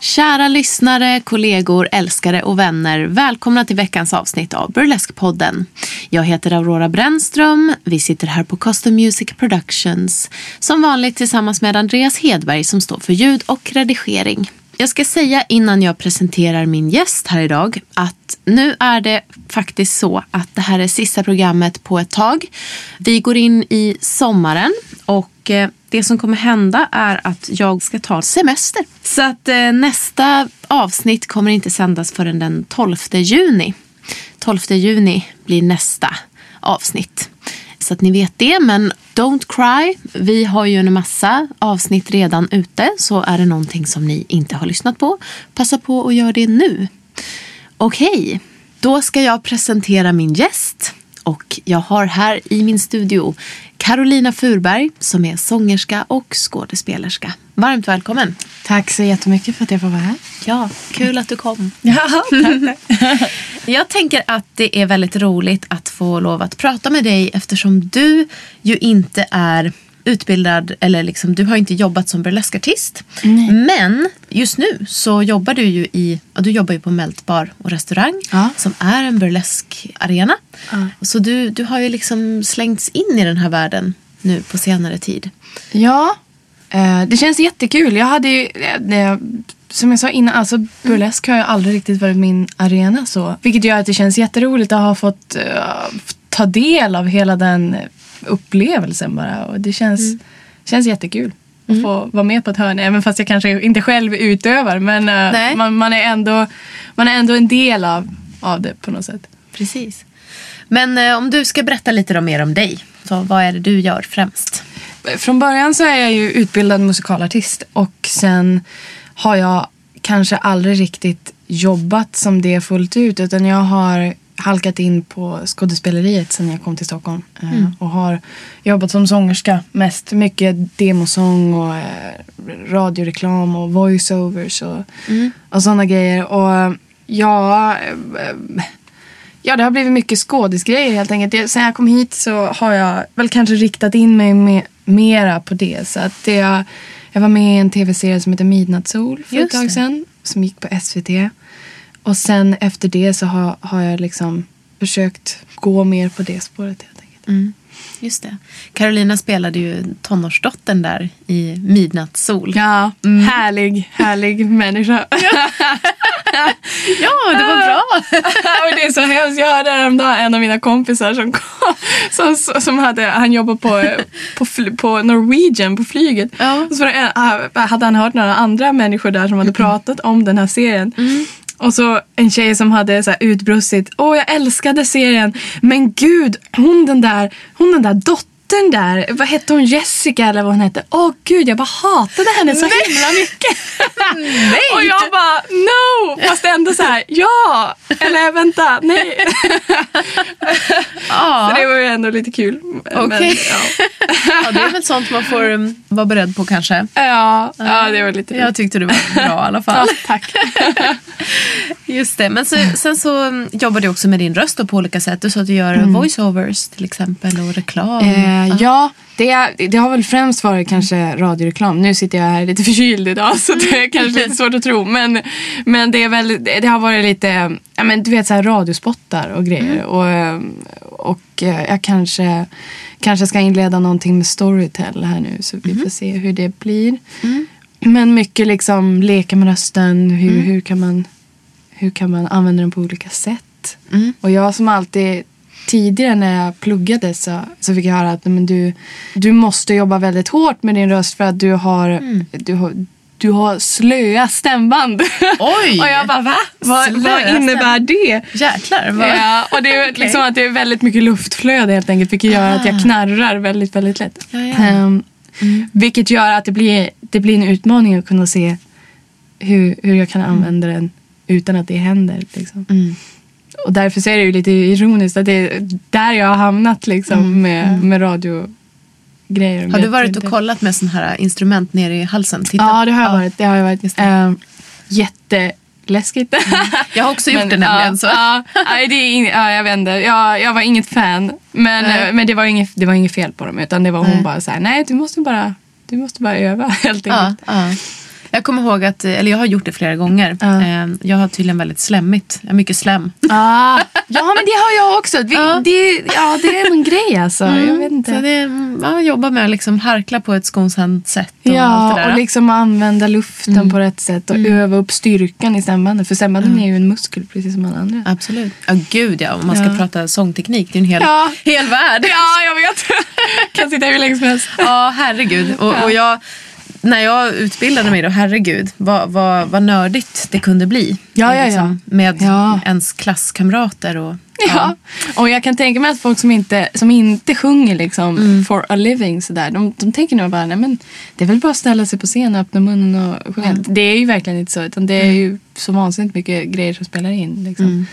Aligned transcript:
Kära 0.00 0.48
lyssnare, 0.48 1.20
kollegor, 1.20 1.88
älskare 1.92 2.42
och 2.42 2.58
vänner. 2.58 3.00
Välkomna 3.00 3.64
till 3.64 3.76
veckans 3.76 4.14
avsnitt 4.14 4.54
av 4.54 4.72
Burlesque-podden. 4.72 5.64
Jag 6.10 6.24
heter 6.24 6.52
Aurora 6.52 6.88
Brännström. 6.88 7.74
Vi 7.84 8.00
sitter 8.00 8.26
här 8.26 8.44
på 8.44 8.56
Custom 8.56 8.94
Music 8.94 9.28
Productions. 9.38 10.30
Som 10.58 10.82
vanligt 10.82 11.16
tillsammans 11.16 11.62
med 11.62 11.76
Andreas 11.76 12.18
Hedberg 12.18 12.64
som 12.64 12.80
står 12.80 12.98
för 12.98 13.12
ljud 13.12 13.42
och 13.46 13.70
redigering. 13.72 14.50
Jag 14.78 14.88
ska 14.88 15.04
säga 15.04 15.42
innan 15.48 15.82
jag 15.82 15.98
presenterar 15.98 16.66
min 16.66 16.90
gäst 16.90 17.26
här 17.26 17.40
idag 17.40 17.80
att 17.94 18.38
nu 18.44 18.76
är 18.80 19.00
det 19.00 19.22
faktiskt 19.48 19.98
så 19.98 20.24
att 20.30 20.54
det 20.54 20.60
här 20.60 20.78
är 20.78 20.88
sista 20.88 21.22
programmet 21.22 21.82
på 21.84 21.98
ett 21.98 22.10
tag. 22.10 22.44
Vi 22.98 23.20
går 23.20 23.36
in 23.36 23.62
i 23.62 23.96
sommaren 24.00 24.74
och 25.04 25.50
eh, 25.50 25.70
det 25.88 26.02
som 26.02 26.18
kommer 26.18 26.36
hända 26.36 26.88
är 26.92 27.20
att 27.24 27.50
jag 27.52 27.82
ska 27.82 27.98
ta 27.98 28.22
semester. 28.22 28.84
Så 29.02 29.22
att 29.22 29.48
eh, 29.48 29.72
nästa 29.72 30.48
avsnitt 30.68 31.26
kommer 31.26 31.50
inte 31.50 31.70
sändas 31.70 32.12
förrän 32.12 32.38
den 32.38 32.64
12 32.68 32.96
juni. 33.12 33.74
12 34.38 34.58
juni 34.68 35.26
blir 35.44 35.62
nästa 35.62 36.16
avsnitt. 36.60 37.30
Så 37.86 37.94
att 37.94 38.00
ni 38.00 38.10
vet 38.10 38.32
det. 38.36 38.60
Men 38.60 38.92
don't 39.14 39.44
cry. 39.48 39.94
Vi 40.12 40.44
har 40.44 40.66
ju 40.66 40.76
en 40.76 40.92
massa 40.92 41.48
avsnitt 41.58 42.10
redan 42.10 42.48
ute. 42.50 42.90
Så 42.98 43.22
är 43.22 43.38
det 43.38 43.46
någonting 43.46 43.86
som 43.86 44.06
ni 44.06 44.24
inte 44.28 44.56
har 44.56 44.66
lyssnat 44.66 44.98
på, 44.98 45.18
passa 45.54 45.78
på 45.78 46.08
att 46.08 46.14
göra 46.14 46.32
det 46.32 46.46
nu. 46.46 46.88
Okej, 47.76 48.40
då 48.80 49.02
ska 49.02 49.22
jag 49.22 49.42
presentera 49.42 50.12
min 50.12 50.34
gäst. 50.34 50.94
Och 51.22 51.60
jag 51.64 51.78
har 51.78 52.06
här 52.06 52.40
i 52.52 52.62
min 52.62 52.78
studio 52.78 53.34
Carolina 53.78 54.32
Furberg 54.32 54.90
som 54.98 55.24
är 55.24 55.36
sångerska 55.36 56.04
och 56.08 56.34
skådespelerska. 56.34 57.32
Varmt 57.54 57.88
välkommen. 57.88 58.36
Tack 58.64 58.90
så 58.90 59.02
jättemycket 59.02 59.56
för 59.56 59.64
att 59.64 59.70
jag 59.70 59.80
får 59.80 59.88
vara 59.88 60.00
här. 60.00 60.14
Ja, 60.44 60.70
kul 60.90 61.18
att 61.18 61.28
du 61.28 61.36
kom. 61.36 61.70
Ja. 61.80 62.24
Jag 63.68 63.88
tänker 63.88 64.22
att 64.26 64.44
det 64.54 64.80
är 64.80 64.86
väldigt 64.86 65.16
roligt 65.16 65.64
att 65.68 65.88
få 65.88 66.20
lov 66.20 66.42
att 66.42 66.56
prata 66.56 66.90
med 66.90 67.04
dig 67.04 67.30
eftersom 67.34 67.88
du 67.88 68.28
ju 68.62 68.76
inte 68.76 69.26
är 69.30 69.72
utbildad 70.06 70.72
eller 70.80 71.02
liksom, 71.02 71.34
du 71.34 71.44
har 71.44 71.56
inte 71.56 71.74
jobbat 71.74 72.08
som 72.08 72.22
burleskartist. 72.22 73.04
Men 73.66 74.08
just 74.28 74.58
nu 74.58 74.86
så 74.88 75.22
jobbar 75.22 75.54
du 75.54 75.62
ju 75.64 75.86
i, 75.92 76.20
du 76.34 76.50
jobbar 76.50 76.74
ju 76.74 76.80
på 76.80 76.90
Melt 76.90 77.26
Bar 77.26 77.52
och 77.58 77.70
restaurang 77.70 78.22
Ja. 78.32 78.48
som 78.56 78.74
är 78.78 79.04
en 79.04 79.18
burleskarena. 79.18 80.34
Ja. 80.72 80.86
Så 81.02 81.18
du, 81.18 81.50
du 81.50 81.64
har 81.64 81.80
ju 81.80 81.88
liksom 81.88 82.44
slängts 82.44 82.88
in 82.88 83.18
i 83.18 83.24
den 83.24 83.36
här 83.36 83.48
världen 83.48 83.94
nu 84.22 84.42
på 84.42 84.58
senare 84.58 84.98
tid. 84.98 85.30
ja, 85.72 86.16
eh, 86.70 87.02
det 87.06 87.16
känns 87.16 87.38
jättekul. 87.40 87.96
Jag 87.96 88.06
hade 88.06 88.28
ju, 88.28 88.42
eh, 88.46 88.80
det, 88.80 89.18
som 89.68 89.90
jag 89.90 89.98
sa 90.00 90.08
innan, 90.10 90.34
alltså 90.34 90.58
burlesk 90.82 91.28
har 91.28 91.36
ju 91.36 91.42
aldrig 91.42 91.74
riktigt 91.74 92.00
varit 92.00 92.16
min 92.16 92.46
arena 92.56 93.06
så. 93.06 93.36
Vilket 93.42 93.64
gör 93.64 93.76
att 93.78 93.86
det 93.86 93.94
känns 93.94 94.18
jätteroligt 94.18 94.72
att 94.72 94.80
ha 94.80 94.94
fått 94.94 95.36
eh, 95.36 95.42
ta 96.28 96.46
del 96.46 96.96
av 96.96 97.06
hela 97.06 97.36
den 97.36 97.76
upplevelsen 98.20 99.16
bara. 99.16 99.44
Och 99.44 99.60
det 99.60 99.72
känns, 99.72 100.22
känns 100.64 100.86
jättekul. 100.86 101.32
Att 101.68 101.82
få 101.82 102.08
vara 102.12 102.24
med 102.24 102.44
på 102.44 102.50
ett 102.50 102.56
hörn, 102.56 102.78
även 102.78 103.02
fast 103.02 103.18
jag 103.18 103.28
kanske 103.28 103.60
inte 103.60 103.82
själv 103.82 104.14
utövar. 104.14 104.78
Men 104.78 105.08
eh, 105.08 105.56
man, 105.56 105.74
man, 105.74 105.92
är 105.92 106.02
ändå, 106.02 106.46
man 106.94 107.08
är 107.08 107.18
ändå 107.18 107.34
en 107.34 107.48
del 107.48 107.84
av, 107.84 108.08
av 108.40 108.60
det 108.60 108.74
på 108.80 108.90
något 108.90 109.04
sätt. 109.04 109.26
Precis. 109.52 110.04
Men 110.68 110.98
eh, 110.98 111.16
om 111.16 111.30
du 111.30 111.44
ska 111.44 111.62
berätta 111.62 111.90
lite 111.90 112.20
mer 112.20 112.42
om 112.42 112.54
dig. 112.54 112.78
Så 113.04 113.20
vad 113.20 113.42
är 113.42 113.52
det 113.52 113.58
du 113.58 113.80
gör 113.80 114.02
främst? 114.02 114.62
Från 115.16 115.38
början 115.38 115.74
så 115.74 115.84
är 115.84 115.96
jag 115.96 116.12
ju 116.12 116.30
utbildad 116.30 116.80
musikalartist 116.80 117.62
och 117.72 117.92
sen 118.02 118.60
har 119.14 119.36
jag 119.36 119.66
kanske 120.00 120.36
aldrig 120.36 120.80
riktigt 120.80 121.32
jobbat 121.46 122.16
som 122.16 122.42
det 122.42 122.60
fullt 122.60 122.96
ut 122.96 123.20
utan 123.20 123.44
jag 123.44 123.60
har 123.60 124.14
halkat 124.36 124.78
in 124.78 125.02
på 125.02 125.40
skådespeleriet 125.46 126.32
sen 126.32 126.50
jag 126.50 126.62
kom 126.62 126.76
till 126.76 126.86
Stockholm 126.86 127.22
eh, 127.42 127.70
och 127.78 127.88
har 127.88 128.20
jobbat 128.62 128.90
som 128.90 129.06
sångerska 129.06 129.64
mest. 129.72 130.12
Mycket 130.12 130.78
demosång 130.78 131.54
och 131.54 131.74
eh, 131.74 132.12
radioreklam 132.68 133.56
och 133.56 133.72
voiceovers 133.72 134.62
och, 134.62 134.78
och 135.48 135.62
sådana 135.62 135.84
grejer. 135.84 136.24
Och 136.32 136.76
ja, 137.06 137.76
eh, 137.76 138.64
Ja, 139.48 139.56
det 139.56 139.62
har 139.62 139.70
blivit 139.70 139.92
mycket 139.92 140.18
skådisgrejer 140.18 140.92
helt 140.94 141.10
enkelt. 141.10 141.50
Sen 141.50 141.62
jag 141.62 141.74
kom 141.74 141.86
hit 141.86 142.14
så 142.14 142.46
har 142.46 142.72
jag 142.72 143.04
väl 143.14 143.28
kanske 143.28 143.54
riktat 143.54 143.94
in 143.94 144.16
mig 144.16 144.34
med, 144.34 144.62
mera 144.84 145.40
på 145.40 145.54
det. 145.54 145.88
Så 145.88 146.00
att 146.00 146.24
det, 146.24 146.64
jag, 147.12 147.20
var 147.20 147.28
med 147.28 147.56
i 147.56 147.58
en 147.58 147.70
tv-serie 147.70 148.20
som 148.20 148.32
heter 148.32 148.44
Midnattssol 148.44 149.22
för 149.26 149.36
Just 149.36 149.54
ett 149.54 149.60
tag 149.60 149.66
det. 149.66 149.70
sedan. 149.70 150.04
Som 150.22 150.44
gick 150.44 150.60
på 150.60 150.68
SVT. 150.80 151.08
Och 152.06 152.16
sen 152.16 152.56
efter 152.60 152.88
det 152.88 153.14
så 153.14 153.26
har, 153.26 153.56
har 153.60 153.82
jag 153.82 154.00
liksom 154.00 154.46
försökt 154.80 155.38
gå 155.54 155.84
mer 155.84 156.08
på 156.08 156.22
det 156.22 156.40
spåret 156.40 156.82
helt 156.82 157.00
enkelt. 157.00 157.28
Mm. 157.28 157.52
Just 158.00 158.22
det. 158.22 158.36
Carolina 158.72 159.16
spelade 159.16 159.58
ju 159.58 159.84
tonårsdottern 160.02 160.82
där 160.82 161.08
i 161.26 161.56
Midnattssol. 161.64 162.52
Ja, 162.56 162.92
härlig, 163.30 163.90
härlig 163.92 164.46
människa. 164.46 165.06
Ja, 167.00 167.38
det 167.38 167.44
var 167.44 167.66
bra. 167.66 167.82
och 168.62 168.76
det 168.76 168.82
är 168.82 168.92
så 168.92 169.00
hemskt. 169.00 169.40
Jag 169.40 169.56
hörde 169.56 169.70
häromdagen 169.70 170.18
en 170.18 170.34
av 170.34 170.40
mina 170.40 170.60
kompisar 170.60 171.14
som, 171.14 171.32
kom, 171.32 171.74
som, 172.10 172.60
som 172.60 172.78
hade, 172.78 173.02
han 173.02 173.32
jobbar 173.32 173.54
på, 173.54 174.04
på, 174.38 174.46
på 174.76 175.02
Norwegian 175.02 175.76
på 175.76 175.84
flyget. 175.84 176.30
Ja. 176.38 176.66
Och 176.70 176.76
så 176.76 176.84
en, 176.84 177.08
ah, 177.14 177.40
hade 177.54 177.84
han 177.84 177.94
hört 177.94 178.14
några 178.14 178.34
andra 178.34 178.72
människor 178.72 179.10
där 179.10 179.28
som 179.28 179.38
hade 179.38 179.52
pratat 179.52 180.00
om 180.00 180.24
den 180.24 180.38
här 180.38 180.46
serien. 180.46 180.92
Och 181.58 181.74
så 181.74 182.00
en 182.16 182.30
tjej 182.30 182.54
som 182.54 182.72
hade 182.72 183.02
så 183.02 183.10
här 183.10 183.18
utbrustit. 183.22 183.90
Åh, 183.96 184.16
jag 184.16 184.34
älskade 184.34 184.84
serien. 184.84 185.32
Men 185.62 185.92
gud, 185.92 186.36
hon 186.56 186.86
den 186.86 187.00
där, 187.00 187.34
hon 187.54 187.72
den 187.72 187.82
där 187.82 187.94
dottern 187.94 188.35
där, 188.48 189.06
vad 189.12 189.28
hette 189.28 189.52
hon? 189.52 189.64
Jessica 189.64 190.26
eller 190.26 190.42
vad 190.42 190.52
hon 190.52 190.60
hette? 190.60 190.82
Åh 190.90 191.12
gud, 191.24 191.48
jag 191.48 191.56
bara 191.56 191.68
hatade 191.82 192.30
henne 192.38 192.54
så 192.54 192.66
himla 192.66 193.12
mycket. 193.20 193.58
Och 194.74 194.84
jag 194.84 195.10
bara, 195.10 195.42
no! 195.50 196.28
Fast 196.28 196.44
ändå 196.44 196.72
så 196.72 196.82
här, 196.82 197.04
ja! 197.08 197.76
Eller 198.00 198.32
vänta, 198.32 198.80
nej. 198.82 199.18
Ja. 201.08 201.50
Så 201.50 201.60
det 201.60 201.66
var 201.66 201.76
ju 201.76 201.86
ändå 201.86 202.10
lite 202.10 202.30
kul. 202.30 202.60
Okej. 202.94 203.38
ja. 203.50 203.84
ja, 204.44 204.52
det 204.52 204.60
är 204.60 204.70
väl 204.70 204.84
sånt 204.84 205.10
man 205.10 205.24
får 205.24 205.50
um, 205.50 205.84
vara 205.88 206.06
beredd 206.06 206.36
på 206.36 206.44
kanske. 206.44 206.86
Ja, 206.94 207.52
ja, 207.56 207.90
det 207.90 208.02
var 208.02 208.12
lite 208.12 208.34
Jag 208.34 208.54
tyckte 208.54 208.78
det 208.78 208.86
var 208.86 209.14
bra 209.14 209.24
i 209.24 209.28
alla 209.28 209.62
fall. 209.62 209.88
Ja, 210.06 210.18
tack. 210.18 210.32
Just 211.86 212.18
det. 212.18 212.30
Men 212.30 212.46
så, 212.46 212.56
sen 212.74 212.96
så 212.96 213.24
um, 213.24 213.48
jobbar 213.52 213.80
du 213.80 213.88
också 213.88 214.08
med 214.08 214.18
din 214.18 214.34
röst 214.34 214.66
på 214.68 214.76
olika 214.76 215.00
sätt. 215.00 215.22
Du 215.22 215.30
sa 215.30 215.40
att 215.40 215.46
du 215.46 215.54
gör 215.54 215.76
voiceovers 215.76 216.68
till 216.68 216.84
exempel 216.84 217.40
och 217.40 217.54
reklam. 217.54 218.04
Eh, 218.04 218.35
ja, 218.44 218.90
det, 219.16 219.68
det 219.68 219.78
har 219.78 219.90
väl 219.90 220.04
främst 220.04 220.44
varit 220.44 220.68
kanske 220.68 221.16
radioreklam. 221.16 221.82
Nu 221.82 221.94
sitter 221.94 222.18
jag 222.18 222.24
här 222.24 222.46
lite 222.46 222.64
förkyld 222.64 223.08
idag 223.08 223.38
så 223.38 223.54
det 223.54 223.84
är 223.84 223.90
kanske 223.90 224.20
lite 224.20 224.34
svårt 224.34 224.54
att 224.54 224.62
tro. 224.62 224.84
Men, 224.84 225.22
men 225.66 225.90
det, 225.90 226.02
är 226.02 226.08
väl, 226.08 226.44
det 226.44 226.66
har 226.66 226.78
varit 226.78 227.04
lite, 227.04 227.56
ja, 227.76 227.84
men 227.84 228.02
du 228.02 228.10
vet 228.10 228.26
så 228.26 228.34
här 228.34 228.42
radiospottar 228.42 229.30
och 229.30 229.44
grejer. 229.44 229.84
Och, 229.84 230.08
eh, 230.08 230.40
och 230.82 231.42
eh, 231.42 231.64
jag 231.68 231.82
kanske, 231.82 232.46
kanske 233.00 233.26
ska 233.26 233.40
inleda 233.40 233.78
någonting 233.78 234.16
med 234.16 234.26
Storytel 234.26 235.04
här 235.04 235.20
nu. 235.20 235.36
Så 235.40 235.56
vi 235.64 235.74
får 235.74 235.90
se 235.90 236.10
hur 236.10 236.32
det 236.32 236.58
blir. 236.58 236.98
Men 237.80 238.14
mycket 238.14 238.46
liksom 238.46 239.02
leka 239.02 239.36
med 239.36 239.48
rösten. 239.48 240.10
Hur, 240.10 240.40
hur, 240.40 240.60
kan 240.60 240.80
man, 240.80 241.04
hur 241.70 241.90
kan 241.90 242.10
man 242.10 242.26
använda 242.26 242.62
den 242.62 242.70
på 242.70 242.80
olika 242.80 243.08
sätt? 243.08 243.76
Och 244.20 244.30
jag 244.30 244.54
som 244.54 244.68
alltid 244.68 245.24
tidigare 245.66 246.14
när 246.14 246.44
jag 246.44 246.60
pluggade 246.60 247.14
så, 247.14 247.40
så 247.60 247.74
fick 247.74 247.84
jag 247.84 247.94
höra 247.94 248.10
att 248.10 248.24
men 248.24 248.46
du, 248.46 248.72
du 249.14 249.32
måste 249.32 249.74
jobba 249.74 249.98
väldigt 249.98 250.28
hårt 250.28 250.62
med 250.62 250.74
din 250.74 250.90
röst 250.90 251.14
för 251.16 251.24
att 251.24 251.38
du 251.38 251.52
har, 251.52 252.00
du 252.30 252.54
har, 252.54 252.72
du 253.18 253.30
har 253.30 253.58
slöa 253.58 254.28
stämband. 254.28 255.02
Oj! 255.38 255.80
och 255.80 255.86
jag 255.86 256.06
bara 256.06 256.20
va? 256.20 256.36
Vad, 256.58 256.92
vad 256.92 257.36
innebär 257.36 257.78
det? 257.78 258.22
Jäklar. 258.32 258.90
Vad... 258.90 259.08
Ja, 259.08 259.48
och 259.52 259.62
det 259.62 259.74
är 259.74 259.92
liksom 259.96 260.20
att 260.20 260.34
det 260.34 260.44
är 260.44 260.50
väldigt 260.50 260.82
mycket 260.82 261.02
luftflöde 261.02 261.72
helt 261.72 261.90
enkelt. 261.90 262.12
Vilket 262.12 262.30
gör 262.30 262.50
att 262.50 262.64
jag 262.66 262.82
knarrar 262.82 263.36
väldigt, 263.36 263.76
väldigt 263.76 264.00
lätt. 264.00 264.18
Ah. 264.32 264.38
Ja, 264.38 264.46
ja. 264.46 264.54
Ehm, 264.54 265.02
Vilket 265.72 266.10
gör 266.10 266.32
att 266.32 266.44
det 266.44 266.52
blir, 266.52 266.90
det 267.00 267.20
blir 267.20 267.34
en 267.34 267.48
utmaning 267.48 267.94
att 267.94 268.06
kunna 268.06 268.26
se 268.26 268.56
hur, 269.38 269.74
hur 269.82 269.94
jag 269.94 270.08
kan 270.08 270.22
använda 270.22 270.68
den 270.68 270.90
utan 271.26 271.56
att 271.56 271.68
det 271.68 271.76
händer. 271.76 272.22
Liksom. 272.32 272.66
Mm. 272.68 272.96
Och 273.64 273.72
därför 273.72 274.00
så 274.00 274.10
är 274.10 274.16
det 274.16 274.22
ju 274.22 274.32
lite 274.32 274.50
ironiskt 274.50 275.16
att 275.16 275.24
det 275.24 275.32
är 275.32 275.60
där 275.90 276.12
jag 276.12 276.26
har 276.26 276.34
hamnat 276.34 276.86
liksom, 276.86 277.42
med, 277.42 277.82
med 277.84 278.00
radiogrejer. 278.02 279.58
Mm. 279.58 279.72
Har 279.72 279.80
du 279.80 279.88
varit 279.88 280.16
och 280.16 280.24
kollat 280.30 280.60
med 280.60 280.74
sån 280.74 280.88
här 280.88 281.20
instrument 281.20 281.72
nere 281.72 281.94
i 281.96 282.02
halsen? 282.02 282.44
Titta. 282.44 282.64
Ja, 282.64 282.84
det 282.84 282.92
har 282.92 283.02
jag 283.02 283.12
varit. 283.12 283.38
Det 283.38 283.44
har 283.44 283.56
jag 283.56 283.64
varit. 283.64 283.94
Ehm, 283.96 284.38
jätteläskigt. 284.88 286.34
Jag 286.94 287.04
har 287.04 287.10
också 287.12 287.30
gjort 287.30 287.40
Men, 287.40 287.48
det 287.48 287.56
nämligen. 287.56 287.88
ja, 287.92 287.96
så. 287.96 288.06
Ja, 288.06 288.42
nej, 288.70 288.86
det 288.86 288.94
är 288.94 289.10
ing, 289.12 289.26
ja, 289.26 289.50
jag 289.52 289.64
vet 289.64 289.76
inte. 289.78 289.90
Jag, 289.90 290.40
jag 290.40 290.54
var 290.54 290.60
inget 290.60 290.86
fan. 290.88 291.32
Men, 291.52 291.84
Nej. 291.84 292.08
eh, 292.08 292.12
men 292.14 292.26
det, 292.26 292.34
var 292.34 292.44
inget, 292.44 292.70
det 292.74 292.86
var 292.86 292.94
inget 292.94 293.12
fel 293.14 293.32
på 293.32 293.46
dem. 293.46 293.58
Utan 293.58 293.82
det 293.82 293.90
var 293.90 293.98
hon 294.00 294.10
Nej. 294.10 294.22
bara 294.22 294.40
så 294.40 294.50
här, 294.50 294.60
nej 294.60 294.84
du 294.88 294.94
måste 294.94 295.20
bara, 295.20 295.54
du 295.88 295.96
måste 295.96 296.22
bara 296.22 296.38
öva 296.38 296.68
helt 296.82 297.06
Ja, 297.06 297.14
enkelt. 297.26 297.40
ja. 297.46 297.70
Jag 298.36 298.44
kommer 298.44 298.62
ihåg 298.62 298.84
att, 298.84 299.04
eller 299.04 299.30
jag 299.30 299.38
har 299.38 299.46
gjort 299.46 299.64
det 299.64 299.72
flera 299.72 299.96
gånger. 299.96 300.30
Eh, 300.42 300.96
Jag 301.02 301.16
har 301.16 301.28
tydligen 301.28 301.58
väldigt 301.58 301.78
slemmigt. 301.80 302.38
Jag 302.42 302.48
har 302.50 302.54
mycket 302.54 302.76
slem. 302.76 303.12
Ah, 303.30 303.78
ja 304.06 304.22
men 304.22 304.44
det 304.46 304.52
har 304.52 304.76
jag 304.90 304.98
också. 304.98 305.22
Vi, 305.22 305.34
Ja. 305.34 305.60
det, 305.64 305.90
ja, 306.14 306.38
det 306.42 306.60
är 306.60 306.70
en 306.72 306.82
grej 306.84 307.16
alltså. 307.16 307.44
Jag 307.44 307.76
vet 307.76 307.92
inte. 307.92 308.14
Så 308.14 308.20
det, 308.20 308.28
är- 308.28 308.76
ja, 308.82 309.00
jobba 309.00 309.30
med 309.30 309.44
att 309.44 309.50
liksom 309.50 309.78
harkla 309.80 310.20
på 310.20 310.34
ett 310.34 310.46
skonsamt 310.46 311.08
sätt. 311.08 311.32
Och 311.44 311.50
allt 311.50 311.56
Ja, 311.56 311.92
det 311.96 312.00
där. 312.02 312.10
och 312.12 312.16
liksom 312.18 312.50
använda 312.50 313.06
luften 313.06 313.70
på 313.70 313.78
rätt 313.78 314.00
sätt 314.00 314.30
och 314.30 314.36
öva 314.36 314.76
upp 314.76 314.92
styrkan 314.92 315.56
i 315.56 315.62
stämbanden. 315.62 316.06
För 316.06 316.14
stämbanden 316.14 316.58
är 316.58 316.66
ju 316.66 316.76
en 316.76 316.88
muskel 316.88 317.26
precis 317.32 317.54
som 317.54 317.64
alla 317.64 317.76
andra. 317.76 318.02
Absolut. 318.06 318.52
Ja, 318.66 318.74
gud 318.90 319.20
ja. 319.22 319.34
Om 319.34 319.46
man 319.46 319.56
ska 319.56 319.64
Ja. 319.64 319.76
prata 319.78 320.08
sångteknik. 320.08 320.68
Det 320.72 320.78
är 320.78 320.80
en 320.80 320.86
hel, 320.86 321.02
Ja. 321.02 321.30
hel 321.44 321.66
värld. 321.66 322.04
Ja, 322.08 322.42
jag 322.44 322.54
vet. 322.54 322.84
kan 323.52 323.70
sitta 323.70 323.86
hur 323.86 323.98
länge 323.98 324.16
som 324.16 324.28
helst. 324.28 324.48
Ja, 324.58 324.92
herregud. 324.96 325.54
Och, 325.58 325.84
och 325.84 325.92
jag, 325.92 326.18
när 326.86 327.00
jag 327.00 327.34
utbildade 327.34 327.90
mig 327.90 328.02
då, 328.02 328.08
herregud, 328.08 328.68
vad, 328.76 329.10
vad, 329.10 329.48
vad 329.48 329.62
nördigt 329.62 330.28
det 330.30 330.38
kunde 330.38 330.66
bli. 330.66 330.84
liksom 330.86 331.00
Ja, 331.14 331.34
ja, 331.34 331.46
ja. 331.46 331.76
Med 331.84 332.16
Ja. 332.22 332.60
ens 332.64 332.92
klasskamrater. 332.92 333.96
Och, 333.96 334.14
Ja. 334.48 334.76
Och 335.16 335.28
jag 335.28 335.42
kan 335.42 335.56
tänka 335.56 335.80
mig 335.80 335.90
att 335.90 336.00
folk 336.00 336.18
som 336.18 336.30
inte, 336.30 336.68
som 336.74 336.90
inte 336.90 337.34
sjunger 337.34 337.74
liksom 337.76 338.44
for 338.48 338.66
a 338.68 338.76
living 338.76 339.22
sådär, 339.22 339.50
de, 339.50 339.74
de 339.76 339.92
tänker 339.92 340.16
nog 340.16 340.30
bara, 340.30 340.46
nej 340.46 340.56
men 340.56 340.78
det 341.16 341.24
är 341.24 341.28
väl 341.28 341.38
bara 341.38 341.50
att 341.50 341.56
ställa 341.56 341.86
sig 341.86 341.98
på 341.98 342.06
scen 342.06 342.34
och 342.34 342.40
öppna 342.40 342.60
munnen 342.60 343.12
och 343.26 343.34
sjunga. 343.34 343.52
Det 343.52 343.80
är 343.80 343.98
ju 343.98 344.06
verkligen 344.06 344.38
inte 344.38 344.52
så, 344.52 344.62
utan 344.62 344.86
det 344.86 344.94
är 344.94 345.12
ju 345.12 345.38
så 345.56 345.72
vansinnigt 345.72 346.14
mycket 346.14 346.44
grejer 346.48 346.72
som 346.74 346.84
spelar 346.84 347.10
in. 347.10 347.44
Liksom. 347.44 347.86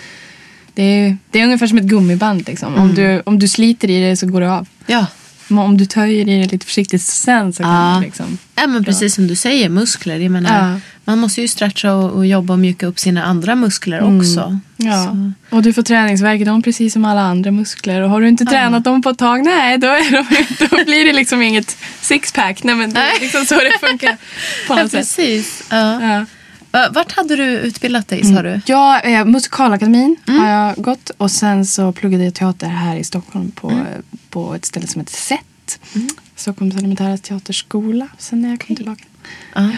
Det, 0.74 0.84
är, 0.84 1.18
det 1.32 1.40
är 1.40 1.44
ungefär 1.44 1.68
som 1.68 1.78
ett 1.78 1.84
gummiband. 1.84 2.48
Liksom. 2.48 2.76
Om, 2.76 2.96
du, 2.96 3.22
om 3.26 3.40
du 3.40 3.48
sliter 3.48 3.90
i 3.90 4.10
det 4.10 4.16
så 4.18 4.28
går 4.28 4.42
det 4.42 4.52
av. 4.52 4.68
ja. 4.88 5.06
Men 5.48 5.58
Om 5.60 5.78
du 5.78 5.86
töjer 5.86 6.30
i 6.30 6.42
det 6.42 6.52
lite 6.52 6.66
försiktigt 6.66 7.02
sen 7.02 7.54
så 7.54 7.64
kan 7.64 7.72
Ja. 7.94 8.00
det 8.00 8.06
liksom... 8.06 8.38
Ja, 8.56 8.68
men 8.68 8.84
precis 8.84 9.16
som 9.16 9.28
du 9.28 9.36
säger, 9.36 9.70
muskler. 9.70 10.20
Jag 10.20 10.32
menar, 10.32 10.72
Ja. 10.74 10.80
Man 11.06 11.20
måste 11.20 11.42
ju 11.42 11.48
stretcha 11.48 11.94
och, 11.94 12.12
och 12.12 12.26
jobba 12.28 12.54
och 12.54 12.60
mjuka 12.60 12.86
upp 12.88 13.00
sina 13.00 13.24
andra 13.24 13.56
muskler 13.56 14.02
också. 14.20 14.40
Mm. 14.42 14.60
Ja. 14.78 15.04
Så. 15.04 15.32
Och 15.56 15.64
du 15.64 15.74
får 15.74 15.82
träningsvärk 15.82 16.42
i 16.42 16.44
dem 16.44 16.62
precis 16.62 16.94
som 16.94 17.06
alla 17.06 17.22
andra 17.22 17.52
muskler. 17.52 18.02
Och 18.02 18.10
har 18.10 18.22
du 18.22 18.28
inte 18.28 18.46
tränat 18.46 18.84
dem 18.84 19.02
på 19.02 19.10
ett 19.10 19.18
tag, 19.18 19.44
nej 19.44 19.78
då, 19.78 19.88
är 19.88 20.12
de, 20.12 20.26
då 20.70 20.84
blir 20.86 21.06
det 21.06 21.14
liksom 21.14 21.42
inget 21.42 21.78
sixpack. 22.02 22.64
Nej 22.64 22.76
men 22.76 22.94
det 22.94 23.00
är 23.00 23.20
liksom 23.22 23.46
så 23.46 23.56
det 23.56 23.88
funkar 23.88 24.12
på 24.68 24.74
Ja, 24.74 24.76
något 24.82 24.92
sätt. 24.92 25.00
precis. 25.00 25.64
Ja. 25.70 26.02
Ja. 26.04 26.26
Va- 26.74 26.90
Vart 26.92 27.12
hade 27.12 27.36
du 27.36 27.44
utbildat 27.46 28.08
dig, 28.08 28.24
sa 28.24 28.42
du? 28.42 28.62
Ja, 28.66 29.00
eh, 29.00 29.26
Musikalakademin 29.26 30.16
har 30.28 30.50
jag 30.50 30.76
gått 30.76 31.10
och 31.18 31.32
sen 31.32 31.66
så 31.66 31.92
pluggade 31.92 32.24
jag 32.24 32.34
teater 32.34 32.68
här 32.68 32.96
i 32.96 33.04
Stockholm 33.04 33.52
på, 33.52 33.72
eh, 33.72 33.78
på 34.30 34.54
ett 34.56 34.66
ställe 34.66 34.88
som 34.88 35.02
heter 35.02 35.14
SET. 35.14 35.80
Stockholms 36.36 36.76
elementära 36.76 37.18
teaterskola. 37.18 38.08
Sen 38.18 38.42
när 38.42 38.50
jag 38.50 38.68
kom 38.68 38.76
tillbaka. 38.76 39.04
Ja, 39.56 39.70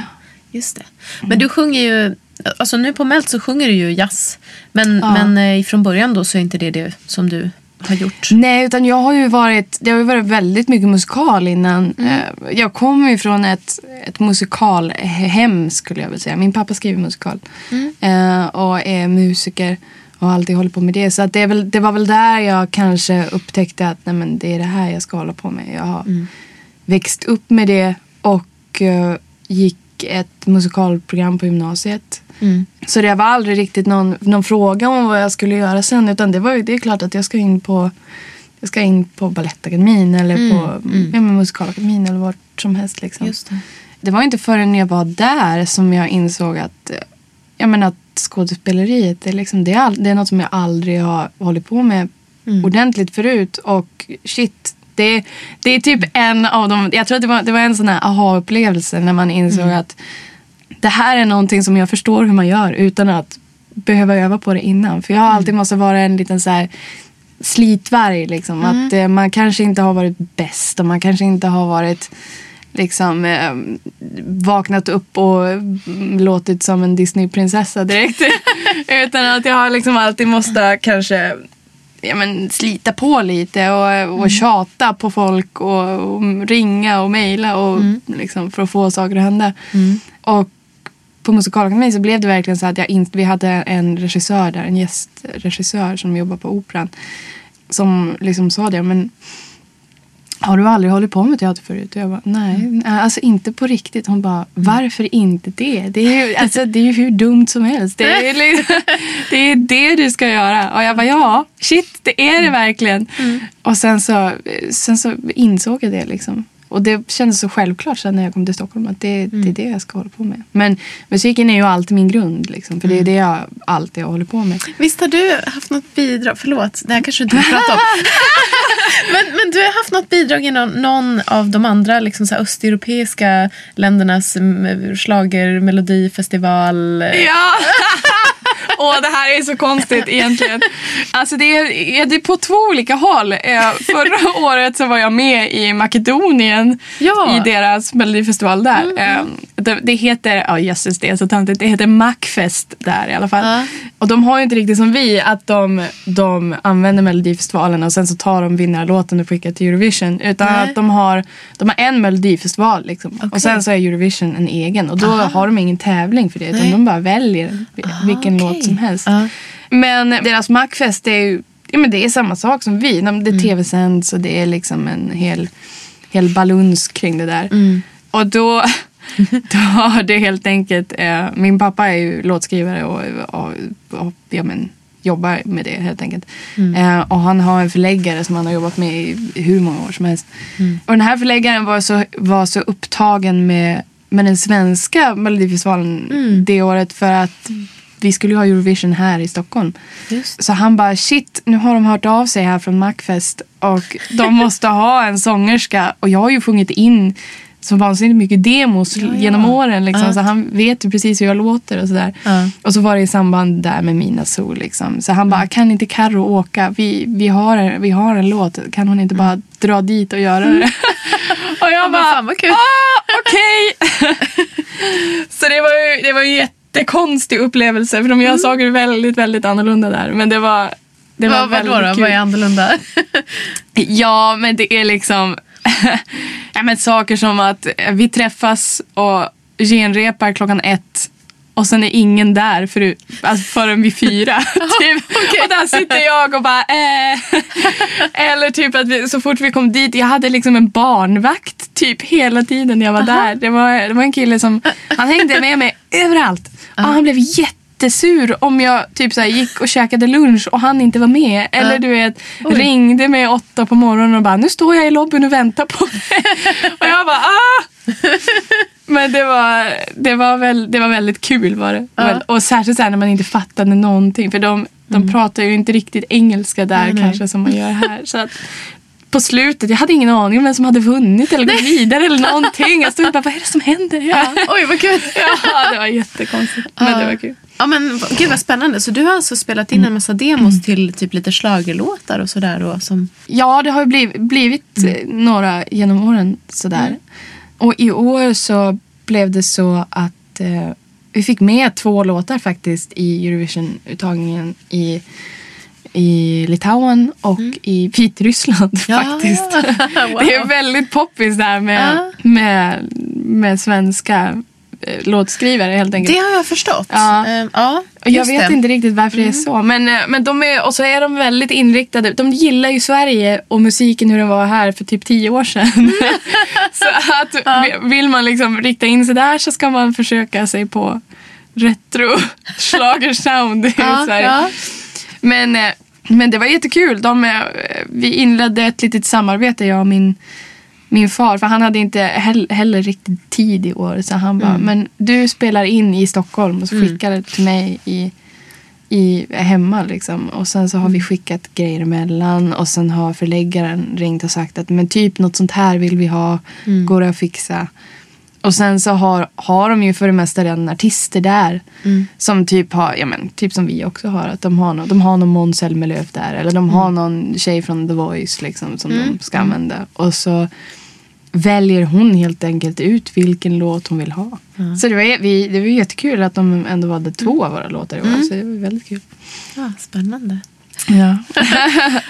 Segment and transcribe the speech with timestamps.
[0.52, 0.84] just det.
[1.28, 2.16] Men du sjunger ju,
[2.58, 4.38] alltså nu på Melt så sjunger du ju jazz.
[4.72, 5.26] Men, Ja.
[5.26, 7.50] men eh, från början då så är inte det det som du
[7.88, 8.30] har gjort.
[8.32, 11.94] Nej, utan jag har ju varit, det har varit väldigt mycket musikal innan.
[12.00, 16.36] Eh, Jag kommer ju från ett, ett musikalhem skulle jag vilja säga.
[16.36, 17.40] Min pappa skriver musikal
[18.00, 19.78] eh, och är musiker
[20.20, 21.12] och har alltid hållit på med det.
[21.12, 24.54] Så att det, väl, det var väl där jag kanske upptäckte att nej, men det
[24.54, 25.66] är det här jag ska hålla på med.
[25.76, 26.28] Jag har
[26.86, 29.16] växt upp med det och eh,
[29.48, 32.22] gick ett musikalprogram på gymnasiet.
[32.40, 32.66] Mm.
[32.88, 36.10] Så det var aldrig riktigt någon, någon fråga om vad jag skulle göra sen.
[36.10, 37.92] Utan det var det är klart att jag ska in på
[38.60, 43.02] jag ska in på Balettakademin eller Mm, på Ja, men Musikalakademin eller vart som helst.
[43.02, 43.28] Liksom.
[43.28, 43.56] Det.
[44.02, 46.92] Det var inte förrän jag var där som jag insåg att,
[47.58, 50.50] jag menar, att skådespeleriet det är, liksom, det, är all, det är något som jag
[50.52, 52.10] aldrig har hållit på med
[52.48, 52.66] Mm.
[52.66, 53.58] ordentligt förut.
[53.58, 55.24] Och shit, det,
[55.64, 56.90] det är typ en av de...
[56.94, 59.80] Jag tror att det var, det var en sån här aha-upplevelse när man insåg Mm.
[59.80, 59.96] att
[60.80, 63.40] det här är någonting som jag förstår hur man gör utan att
[63.76, 65.02] behöva öva på det innan.
[65.02, 66.70] För jag har alltid måste vara en liten så här
[67.40, 68.26] slitvarg.
[68.26, 68.66] Liksom.
[68.66, 72.12] Att eh, man kanske inte har varit bäst och man kanske inte har varit
[72.72, 73.54] liksom eh,
[74.26, 78.22] vaknat upp och mm, låtit som en Disneyprinsessa direkt.
[78.88, 81.36] Utan att jag har liksom alltid måste kanske
[82.02, 87.58] ja, men, slita på lite och, och tjata på folk och, och ringa och mejla
[87.58, 89.54] och, liksom, för att få saker att hända.
[90.22, 90.50] Och
[91.26, 94.64] på Musikalakademin så blev det verkligen så att jag inte, vi hade en regissör där,
[94.64, 96.90] en gästregissör som jobbar på Operan.
[97.70, 99.10] Som liksom sa det, men
[100.40, 101.96] har du aldrig hållit på med teater förut?
[101.96, 104.08] Och jag bara, nej, nej, alltså inte på riktigt.
[104.08, 105.88] Hon bara, varför inte det?
[105.90, 107.98] Det är ju, alltså, det är ju hur dumt som helst.
[107.98, 108.76] Det är, liksom,
[109.30, 110.74] det är det du ska göra.
[110.76, 113.08] Och jag bara, ja, shit, det är det verkligen.
[113.62, 114.32] Och sen så,
[114.72, 116.46] sen så insåg jag det liksom.
[116.76, 119.54] Och det kändes så självklart sen när jag kom till Stockholm att det, det är
[119.54, 120.44] det jag ska hålla på med.
[120.52, 120.78] Men
[121.10, 122.82] musiken är ju alltid min grund liksom.
[122.82, 124.62] För det är det jag alltid hållit på med.
[124.78, 127.80] Visst har du haft något bidrag, förlåt, det här kanske du inte prata om.
[129.12, 132.36] men, men du har haft något bidrag i någon, någon av de andra liksom så
[132.36, 137.04] här, östeuropeiska ländernas mm, schlager, melodifestival.
[137.26, 137.56] Ja!
[138.78, 140.62] Och det här är så konstigt egentligen.
[141.12, 143.32] Alltså det är, det är på två olika håll.
[143.32, 143.38] Eh,
[143.86, 147.38] Förra året så var jag med i Makedonien Ja.
[147.38, 148.84] i deras melodifestival där.
[148.98, 149.24] Eh,
[149.56, 153.28] Det, det heter, ja jösses det är så töntigt, det heter Macfest där i alla
[153.28, 153.46] fall.
[153.46, 153.64] Ja.
[153.98, 158.08] Och de har ju inte riktigt som vi att de, de använder melodifestivalen och sen
[158.08, 160.22] så tar de vinnarlåten och skickar till Eurovision.
[160.22, 160.64] Utan Nej.
[160.70, 161.24] att de har,
[161.58, 163.12] de har en melodifestival liksom.
[163.18, 163.30] Okej.
[163.32, 164.90] och sen så är Eurovision en egen.
[164.90, 166.72] Och då har de ingen tävling för det utan Nej.
[166.72, 168.45] de bara väljer vi- vilken okej.
[168.45, 169.08] låt som helst.
[169.08, 169.28] Ja.
[169.70, 172.92] Men deras Macfest är ju ja, men det är samma sak som vi.
[173.02, 173.24] De- Mm.
[173.24, 175.50] Det tv-sänds och det är liksom en hel,
[176.12, 177.44] hel baluns kring det där.
[177.52, 177.82] Mm.
[178.12, 178.64] Och då,
[179.52, 180.94] då har det helt enkelt...
[180.98, 183.54] Eh, min pappa är ju låtskrivare och, och,
[183.90, 184.70] och ja, men,
[185.02, 186.26] jobbar med det helt enkelt.
[186.58, 186.76] Mm.
[187.00, 189.92] Eh, och han har en förläggare som han har jobbat med i hur många år
[189.92, 190.26] som helst.
[190.58, 190.80] Mm.
[190.86, 196.46] Och den här förläggaren var så, var så upptagen med, med den svenska melodifestivalen Mm.
[196.46, 197.50] det året för att
[198.02, 199.74] vi skulle ju ha Eurovision här i Stockholm.
[200.10, 200.44] Just.
[200.44, 204.34] Så han bara shit, nu har de hört av sig här från Macfest och de
[204.44, 205.96] måste ha en sångerska.
[206.00, 207.16] Och jag har ju sjungit in
[207.62, 209.14] så vansinnigt mycket demos Ja, ja.
[209.16, 209.86] genom åren.
[209.86, 210.14] Liksom, Ja.
[210.14, 212.14] Så han vet ju precis hur jag låter och sådär.
[212.24, 212.50] Ja.
[212.62, 214.58] Och så var det i samband där med Mina Sol.
[214.58, 215.02] Liksom.
[215.02, 216.74] Så han bara, kan inte Karo åka?
[216.78, 218.60] Vi, vi, har en, vi har en låt.
[218.72, 220.72] Kan hon inte bara dra dit och göra det?
[221.62, 222.50] och jag bara, fan vad kul.
[222.52, 223.90] ah, okej.
[225.30, 228.02] så det var ju, det var ju en jättekonstig upplevelse.
[228.02, 230.12] För de gör saker väldigt, väldigt annorlunda där.
[230.12, 230.74] Men det var,
[231.18, 231.94] det var vadå väldigt då?
[231.94, 232.02] kul.
[232.02, 232.72] Vad är annorlunda?
[233.74, 235.38] Ja, men det är liksom
[236.54, 241.12] ja, men saker som att vi träffas och genrepar klockan ett
[241.56, 244.38] och sen är ingen där för, alltså förrän vid fyra.
[244.80, 245.04] typ.
[245.44, 247.20] Och där sitter jag och bara eh.
[248.32, 252.02] Eller typ att vi, så fort vi kom dit, jag hade liksom en barnvakt typ
[252.02, 253.36] hela tiden när jag var där.
[253.36, 256.50] Det var, det var en kille som, han hängde med mig överallt.
[256.76, 257.18] Och han blev
[257.76, 261.48] jättesur om jag typ så här, gick och käkade lunch och han inte var med.
[261.52, 265.24] Eller du vet, ringde mig åtta på morgonen och bara nu står jag i lobbyn
[265.24, 266.24] och väntar på dig.
[266.80, 267.64] och jag bara ah!
[268.86, 271.88] Men det var, det, var väl, det var väldigt kul var det.
[271.96, 274.32] Väl- Och särskilt så här när man inte fattade någonting.
[274.32, 277.04] För de, de pratar ju inte riktigt engelska där Nej, nej.
[277.04, 278.02] kanske som man gör här.
[278.06, 278.30] Så att
[279.16, 282.20] på slutet, jag hade ingen aning om vem som hade vunnit eller gått vidare eller
[282.20, 282.82] någonting.
[282.82, 284.02] Jag stod bara, vad är det som händer?
[284.02, 285.00] Ja, Oj vad kul.
[285.44, 286.68] ja det var jättekonstigt.
[286.80, 287.36] Men det var kul.
[287.58, 288.82] Ja men gud vad spännande.
[288.82, 292.60] Så du har alltså spelat in en massa demos till typ lite schlagerlåtar och sådär
[292.60, 292.80] då?
[292.80, 293.10] Som...
[293.28, 296.98] Ja, det har ju blivit, blivit eh, några genom åren sådär.
[297.58, 300.72] Och i år så blev det så att eh,
[301.14, 305.02] vi fick med två låtar faktiskt i Eurovision-uttagningen i,
[305.96, 309.44] i Litauen och i Vitryssland Ja, faktiskt.
[310.14, 310.20] wow.
[310.26, 312.12] Det är väldigt poppis där med, Ja.
[312.30, 312.90] med,
[313.26, 314.44] med svenska
[314.82, 316.18] eh, låtskrivare helt enkelt.
[316.18, 316.88] Det har jag förstått.
[316.90, 317.26] Ja.
[317.26, 318.46] Ehm, ja jag vet det.
[318.46, 318.54] Mm.
[318.56, 319.62] inte riktigt varför det är så.
[319.64, 322.12] Men, eh, men de är, och så är de väldigt inriktade.
[322.14, 325.92] De gillar ju Sverige och musiken hur den var här för typ tio år sedan.
[326.74, 326.86] så
[327.22, 327.62] att
[327.92, 331.02] vill man liksom rikta in sig där så ska man försöka sig på
[331.56, 332.18] retro
[332.58, 334.26] schlagersound i Ja, Sverige.
[334.26, 334.50] ja.
[335.22, 335.72] Men, eh,
[336.10, 337.02] men det var jättekul.
[337.02, 337.32] De, eh,
[337.90, 340.16] vi inledde ett litet samarbete, jag och min,
[340.90, 341.38] min far.
[341.38, 342.02] För han hade inte
[342.50, 344.02] heller, riktigt tid i år.
[344.02, 347.80] Så han bara, men du spelar in i Stockholm och så skickar det till mig
[347.86, 348.12] i,
[348.90, 349.84] i, hemma.
[349.84, 350.30] Liksom.
[350.30, 352.54] Och sen så har vi skickat grejer emellan.
[352.54, 356.08] Och sen har förläggaren ringt och sagt att men typ något sånt här vill vi
[356.08, 356.40] ha.
[356.86, 357.68] Går det att fixa?
[358.46, 361.62] Och sen så har, har de ju för det mesta redan artister där.
[362.18, 364.28] Som typ har, ja men typ som vi också har.
[364.28, 366.34] Att de har, no, de har någon Måns Zelmerlöw där.
[366.34, 369.86] Eller de har någon tjej från The Voice liksom som de ska använda.
[369.94, 370.48] Och så
[371.32, 374.38] väljer hon helt enkelt ut vilken låt hon vill ha.
[374.82, 377.98] Så det var, vi, det var jättekul att de ändå valde två av våra låtar
[377.98, 378.24] i år.
[378.30, 379.02] Så det var väldigt kul.
[379.56, 380.40] Ja, spännande.
[380.88, 381.18] Ja.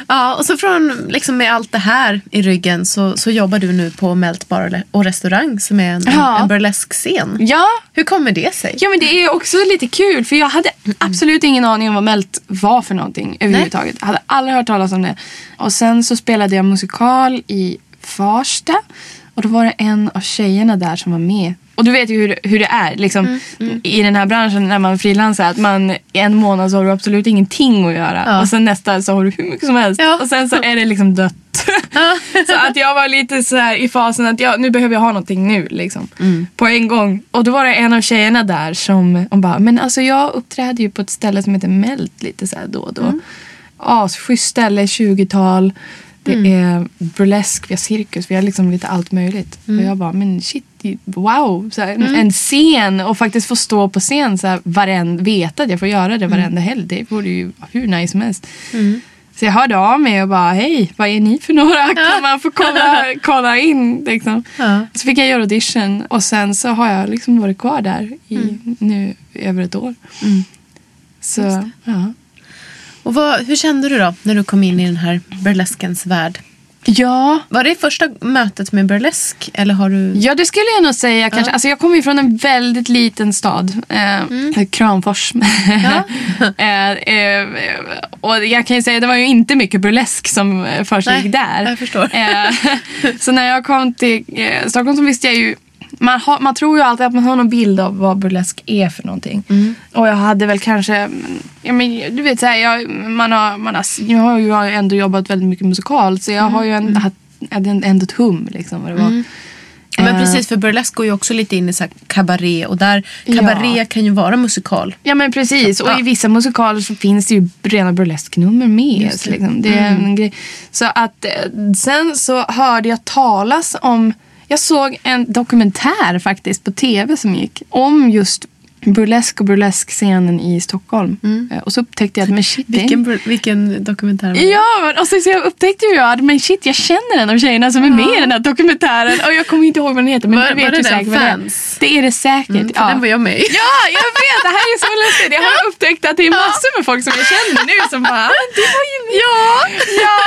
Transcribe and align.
Ja, 0.08 0.36
och 0.36 0.46
så 0.46 0.58
från, 0.58 1.06
liksom 1.10 1.38
med 1.38 1.54
allt 1.54 1.72
det 1.72 1.78
här 1.78 2.22
i 2.32 2.42
ryggen 2.42 2.86
så, 2.86 3.18
så 3.18 3.32
jobbar 3.32 3.60
du 3.60 3.72
nu 3.74 3.92
på 3.92 4.16
Melt 4.16 4.48
Bar 4.50 4.84
och 4.92 5.04
restaurang 5.04 5.60
som 5.60 5.80
är 5.80 5.92
en, 5.94 6.04
Ja. 6.06 6.36
en, 6.36 6.42
en 6.42 6.48
burlesk-scen. 6.48 7.38
ja, 7.40 7.66
Hur 7.94 8.04
kommer 8.04 8.32
det 8.32 8.56
sig? 8.56 8.76
Ja 8.80 8.90
men 8.90 9.00
det 9.00 9.06
är 9.24 9.34
också 9.34 9.58
lite 9.72 9.88
kul 9.88 10.26
för 10.26 10.36
jag 10.36 10.50
hade 10.50 10.70
absolut 10.98 11.44
ingen 11.44 11.66
aning 11.66 11.88
om 11.90 11.96
vad 11.96 12.04
Melt 12.04 12.42
var 12.48 12.82
för 12.82 12.96
någonting 12.96 13.38
överhuvudtaget. 13.40 13.96
Jag 14.00 14.08
hade 14.08 14.20
aldrig 14.26 14.56
hört 14.56 14.68
talas 14.68 14.92
om 14.92 15.02
det. 15.02 15.16
Och 15.58 15.74
sen 15.74 16.04
så 16.04 16.16
spelade 16.16 16.56
jag 16.56 16.66
musikal 16.66 17.44
i 17.48 17.78
Farsta 18.02 18.76
och 19.36 19.42
då 19.42 19.50
var 19.50 19.66
det 19.66 19.72
en 19.78 20.10
av 20.14 20.20
tjejerna 20.20 20.76
där 20.76 20.96
som 20.96 21.12
var 21.12 21.20
med. 21.20 21.54
Och 21.76 21.84
du 21.84 21.92
vet 21.92 22.10
ju 22.10 22.22
hur, 22.22 22.40
hur 22.44 22.60
det 22.60 22.66
är 22.66 22.96
liksom, 22.96 23.40
i 23.84 24.02
den 24.04 24.16
här 24.16 24.26
branschen 24.26 24.68
när 24.68 24.80
man 24.80 25.00
frilansar. 25.00 25.46
Att 25.46 25.58
man 25.58 25.92
i 25.92 25.98
en 26.14 26.36
månad 26.36 26.72
så 26.72 26.78
har 26.78 26.84
du 26.84 26.92
absolut 26.92 27.28
ingenting 27.28 27.88
att 27.88 27.94
göra. 27.94 28.24
Ja. 28.26 28.42
Och 28.42 28.48
sen 28.48 28.66
nästa 28.66 29.02
så 29.02 29.14
har 29.14 29.24
du 29.24 29.32
hur 29.38 29.44
mycket 29.44 29.66
som 29.66 29.76
helst. 29.76 30.02
Ja. 30.02 30.20
Och 30.22 30.28
sen 30.28 30.50
så 30.50 30.56
är 30.56 30.76
det 30.76 30.86
liksom 30.86 31.16
dött. 31.16 31.36
så 32.48 32.54
att 32.70 32.76
jag 32.76 32.96
var 32.96 33.08
lite 33.08 33.44
så 33.44 33.56
här 33.56 33.76
i 33.76 33.90
fasen 33.90 34.26
att 34.26 34.40
jag, 34.40 34.60
nu 34.60 34.70
behöver 34.70 34.94
jag 34.94 35.00
ha 35.00 35.08
någonting 35.08 35.48
nu. 35.48 35.68
Liksom, 35.72 36.08
På 36.56 36.68
en 36.68 36.88
gång. 36.88 37.22
Och 37.32 37.44
då 37.44 37.52
var 37.52 37.66
det 37.66 37.74
en 37.74 37.94
av 37.94 38.02
tjejerna 38.02 38.44
där 38.44 38.74
som 38.74 39.28
hon 39.32 39.42
bara, 39.42 39.60
men 39.60 39.80
alltså 39.80 40.02
jag 40.02 40.34
uppträder 40.34 40.84
ju 40.84 40.90
på 40.90 41.02
ett 41.02 41.10
ställe 41.10 41.44
som 41.44 41.54
heter 41.54 41.68
Melt 41.68 42.24
lite 42.24 42.48
så 42.48 42.56
här 42.56 42.68
då 42.68 42.80
och 42.80 42.94
då. 42.94 43.20
Asschysst 43.78 44.46
ställe, 44.46 44.86
20-tal. 44.86 45.74
Det 46.26 46.34
Mm. 46.34 46.54
är 46.54 46.88
burlesk, 46.98 47.70
vi 47.70 47.74
har 47.74 47.78
cirkus, 47.78 48.32
vi 48.32 48.36
har 48.36 48.42
liksom 48.42 48.72
lite 48.72 48.88
allt 48.88 49.12
möjligt. 49.12 49.60
Mm. 49.68 49.80
Och 49.80 49.86
jag 49.92 49.98
bara, 49.98 50.14
men 50.14 50.42
shit, 50.42 50.66
wow. 51.06 51.72
Här, 51.78 51.88
en, 51.88 52.16
en 52.16 52.32
scen 52.32 53.00
och 53.02 53.18
faktiskt 53.18 53.48
få 53.48 53.56
stå 53.56 53.90
på 53.90 54.00
scen 54.00 54.38
så 54.38 54.48
här, 54.48 54.60
varenda, 54.64 55.24
veta 55.24 55.64
att 55.64 55.70
jag 55.70 55.80
får 55.80 55.88
göra 55.88 56.18
det 56.18 56.28
varenda 56.28 56.62
helg. 56.62 56.84
Det 56.86 57.12
vore 57.12 57.30
ju 57.30 57.52
hur 57.72 57.88
nice 57.88 58.12
som 58.12 58.22
helst. 58.22 58.48
Mm. 58.74 59.02
Så 59.36 59.46
jag 59.46 59.52
hörde 59.52 59.78
av 59.78 60.00
mig 60.02 60.22
och 60.22 60.30
bara, 60.30 60.54
hej, 60.54 60.92
vad 60.96 61.08
är 61.08 61.20
ni 61.20 61.40
för 61.40 61.54
några? 61.54 61.86
Kan 61.96 62.22
man 62.22 62.40
få 62.40 62.52
kolla, 62.52 63.06
kolla 63.24 63.58
in? 63.58 64.04
Liksom. 64.08 64.44
Ja. 64.60 64.88
Så 64.94 65.00
fick 65.00 65.18
jag 65.18 65.28
göra 65.28 65.42
audition 65.42 66.02
och 66.02 66.24
sen 66.24 66.56
så 66.56 66.70
har 66.70 66.92
jag 66.92 67.10
liksom 67.10 67.40
varit 67.42 67.58
kvar 67.58 67.82
där 67.82 68.12
i 68.28 68.40
nu 68.80 69.14
över 69.34 69.64
ett 69.64 69.76
år. 69.76 69.96
Så, 71.22 71.42
ja. 71.84 72.14
Och 73.06 73.14
vad, 73.14 73.46
hur 73.46 73.56
kände 73.56 73.90
du 73.90 73.98
då 73.98 74.14
när 74.24 74.36
du 74.36 74.44
kom 74.44 74.64
in 74.64 74.80
i 74.80 74.86
den 74.86 74.98
här 74.98 75.22
burleskens 75.44 76.06
värld? 76.06 76.40
Ja, 76.86 77.40
Var 77.50 77.64
det 77.64 77.76
första 77.82 78.10
mötet 78.22 78.72
med 78.72 78.86
burlesk? 78.86 79.50
Eller 79.54 79.74
har 79.74 79.90
du... 79.90 80.14
Ja, 80.20 80.36
det 80.36 80.46
skulle 80.46 80.66
jag 80.76 80.84
nog 80.84 80.96
säga. 80.96 81.30
Kanske. 81.30 81.52
Alltså, 81.52 81.68
jag 81.68 81.80
kommer 81.80 81.96
ju 81.96 82.04
från 82.04 82.20
en 82.20 82.38
väldigt 82.38 82.90
liten 82.90 83.34
stad. 83.34 83.82
Eh, 83.90 84.66
Kramfors. 84.70 85.34
eh, 86.58 86.92
eh, 86.92 87.48
och 88.22 88.46
jag 88.46 88.68
kan 88.68 88.76
ju 88.76 88.82
säga 88.82 88.98
att 88.98 89.02
det 89.02 89.08
var 89.08 89.16
ju 89.16 89.26
inte 89.26 89.56
mycket 89.56 89.82
burlesk 89.82 90.28
som 90.28 90.66
eh, 90.66 90.84
försiggick 90.84 91.32
där. 91.32 91.64
jag 91.70 91.80
förstår. 91.80 92.10
Eh, 92.14 92.52
så 93.20 93.32
när 93.32 93.48
jag 93.48 93.66
kom 93.66 93.94
till 93.94 94.24
eh, 94.28 94.68
Stockholm 94.68 94.98
så 94.98 95.04
visste 95.04 95.28
jag 95.28 95.36
ju 95.36 95.56
man, 96.00 96.20
har, 96.20 96.40
man 96.40 96.56
tror 96.56 96.78
ju 96.78 96.84
alltid 96.84 97.06
att 97.06 97.14
man 97.14 97.24
har 97.24 97.36
någon 97.36 97.50
bild 97.50 97.80
av 97.80 97.98
vad 97.98 98.18
burlesk 98.18 98.64
är 98.66 98.90
för 98.90 99.04
någonting. 99.04 99.44
Och 99.94 100.08
jag 100.08 100.16
hade 100.16 100.46
väl 100.46 100.60
kanske, 100.60 101.10
ja, 101.62 101.74
men, 101.74 102.16
du 102.16 102.22
vet 102.24 102.40
så 102.40 102.46
här, 102.46 102.58
jag, 102.58 102.90
man 102.90 103.32
har, 103.32 103.58
man 103.58 103.76
har, 103.76 103.86
jag 104.12 104.20
har 104.20 104.40
ju 104.40 104.74
ändå 104.76 104.96
jobbat 104.96 105.30
väldigt 105.30 105.50
mycket 105.50 105.68
musikalt 105.68 106.24
så 106.24 106.32
jag 106.32 106.44
har 106.44 106.64
ju 106.64 106.72
en, 106.74 106.96
haft, 106.96 107.16
ändå 107.50 108.04
ett 108.04 108.12
hum 108.12 108.48
liksom 108.52 108.82
vad 108.82 108.92
det 108.92 108.96
var. 109.04 109.24
Men 109.98 110.16
Eh, 110.16 110.20
precis, 110.22 110.48
för 110.48 110.58
burlesk 110.58 110.96
går 110.96 111.06
ju 111.06 111.12
också 111.12 111.34
lite 111.34 111.56
in 111.56 111.70
i 111.70 111.74
så 111.74 111.84
här 111.84 111.92
cabaret. 112.08 112.68
Och 112.68 112.78
där, 112.78 113.04
Ja. 113.26 113.40
cabaret 113.40 113.90
kan 113.90 114.06
ju 114.06 114.12
vara 114.12 114.38
musikal. 114.38 114.96
Ja 115.04 115.16
men 115.16 115.32
precis. 115.32 115.80
Och 115.80 115.90
Ja. 115.90 116.00
i 116.00 116.02
vissa 116.02 116.28
musikaler 116.30 116.82
så 116.82 116.96
finns 116.96 117.26
det 117.28 117.34
ju 117.36 117.50
rena 117.64 117.94
burlesknummer 117.94 118.68
med. 118.68 119.02
Just 119.02 119.24
det. 119.26 119.32
Liksom. 119.32 119.62
det 119.62 119.74
är 119.74 119.88
en 119.90 120.16
grej. 120.16 120.34
Så 120.72 120.86
att 120.96 121.26
eh, 121.26 121.32
sen 121.78 122.16
så 122.16 122.42
hörde 122.42 122.90
jag 122.90 123.06
talas 123.06 123.76
om, 123.82 124.14
jag 124.48 124.60
såg 124.60 124.98
en 125.04 125.32
dokumentär 125.32 126.20
faktiskt 126.20 126.64
på 126.64 126.72
tv 126.72 127.18
som 127.18 127.36
gick 127.36 127.64
om 127.70 128.10
just 128.10 128.46
burlesk 128.86 129.40
och 129.40 129.46
burleskscenen 129.46 130.40
i 130.40 130.62
Stockholm. 130.62 131.18
Eh, 131.52 131.58
Och 131.58 131.74
så 131.74 131.82
upptäckte 131.82 132.20
jag 132.20 132.28
att 132.28 132.34
men 132.34 132.44
shit, 132.44 132.66
Vilken, 132.70 133.20
vilken 133.26 133.84
dokumentär 133.84 134.28
var 134.28 134.34
det? 134.36 134.44
Ja, 134.44 134.94
och 135.02 135.08
så, 135.08 135.20
så 135.22 135.30
jag 135.30 135.44
upptäckte 135.46 135.86
ju 135.86 135.98
att 136.00 136.24
men 136.24 136.40
shit, 136.40 136.66
jag 136.66 136.76
känner 136.76 137.18
en 137.18 137.30
av 137.30 137.38
tjejerna 137.40 137.72
som 137.72 137.84
är 137.84 137.90
med 137.90 138.18
i 138.18 138.20
den 138.20 138.32
här 138.32 138.40
dokumentären. 138.40 139.20
Och 139.28 139.34
jag 139.34 139.48
kommer 139.48 139.64
inte 139.68 139.80
ihåg 139.80 139.96
vad 139.96 140.04
den 140.04 140.08
heter, 140.08 140.28
men 140.28 140.40
Var- 140.40 140.50
du 140.50 140.56
vet 140.56 140.64
var 140.64 140.72
det 140.72 140.78
ju 140.78 140.84
den 140.84 140.92
säkert 140.92 141.08
vad 141.08 141.20
det 141.20 141.26
är. 141.26 141.32
Fans? 141.32 141.78
Det 141.80 141.98
är 141.98 142.02
det 142.02 142.12
säkert. 142.12 142.50
Mm, 142.50 142.72
ja. 142.76 142.88
den 142.88 143.00
var 143.00 143.08
jag 143.08 143.22
med. 143.22 143.34
Ja, 143.40 143.76
jag 144.00 144.10
vet. 144.24 144.40
Det 144.48 144.54
här 144.58 144.66
är 144.76 144.80
så 144.88 144.92
lustigt. 145.06 145.34
Jag 145.34 145.42
har 145.50 145.70
upptäckt 145.70 146.06
att 146.06 146.18
det 146.18 146.26
är 146.28 146.30
massor 146.32 146.78
med 146.80 146.86
folk 146.86 147.04
som 147.04 147.14
jag 147.18 147.28
känner 147.28 147.66
nu 147.66 147.74
som 147.90 148.04
bara, 148.04 148.26
"Ah, 148.28 148.32
det 148.56 148.68
var 148.76 148.86
ju 148.92 148.96
Ja, 149.24 149.68
ja. 150.04 150.18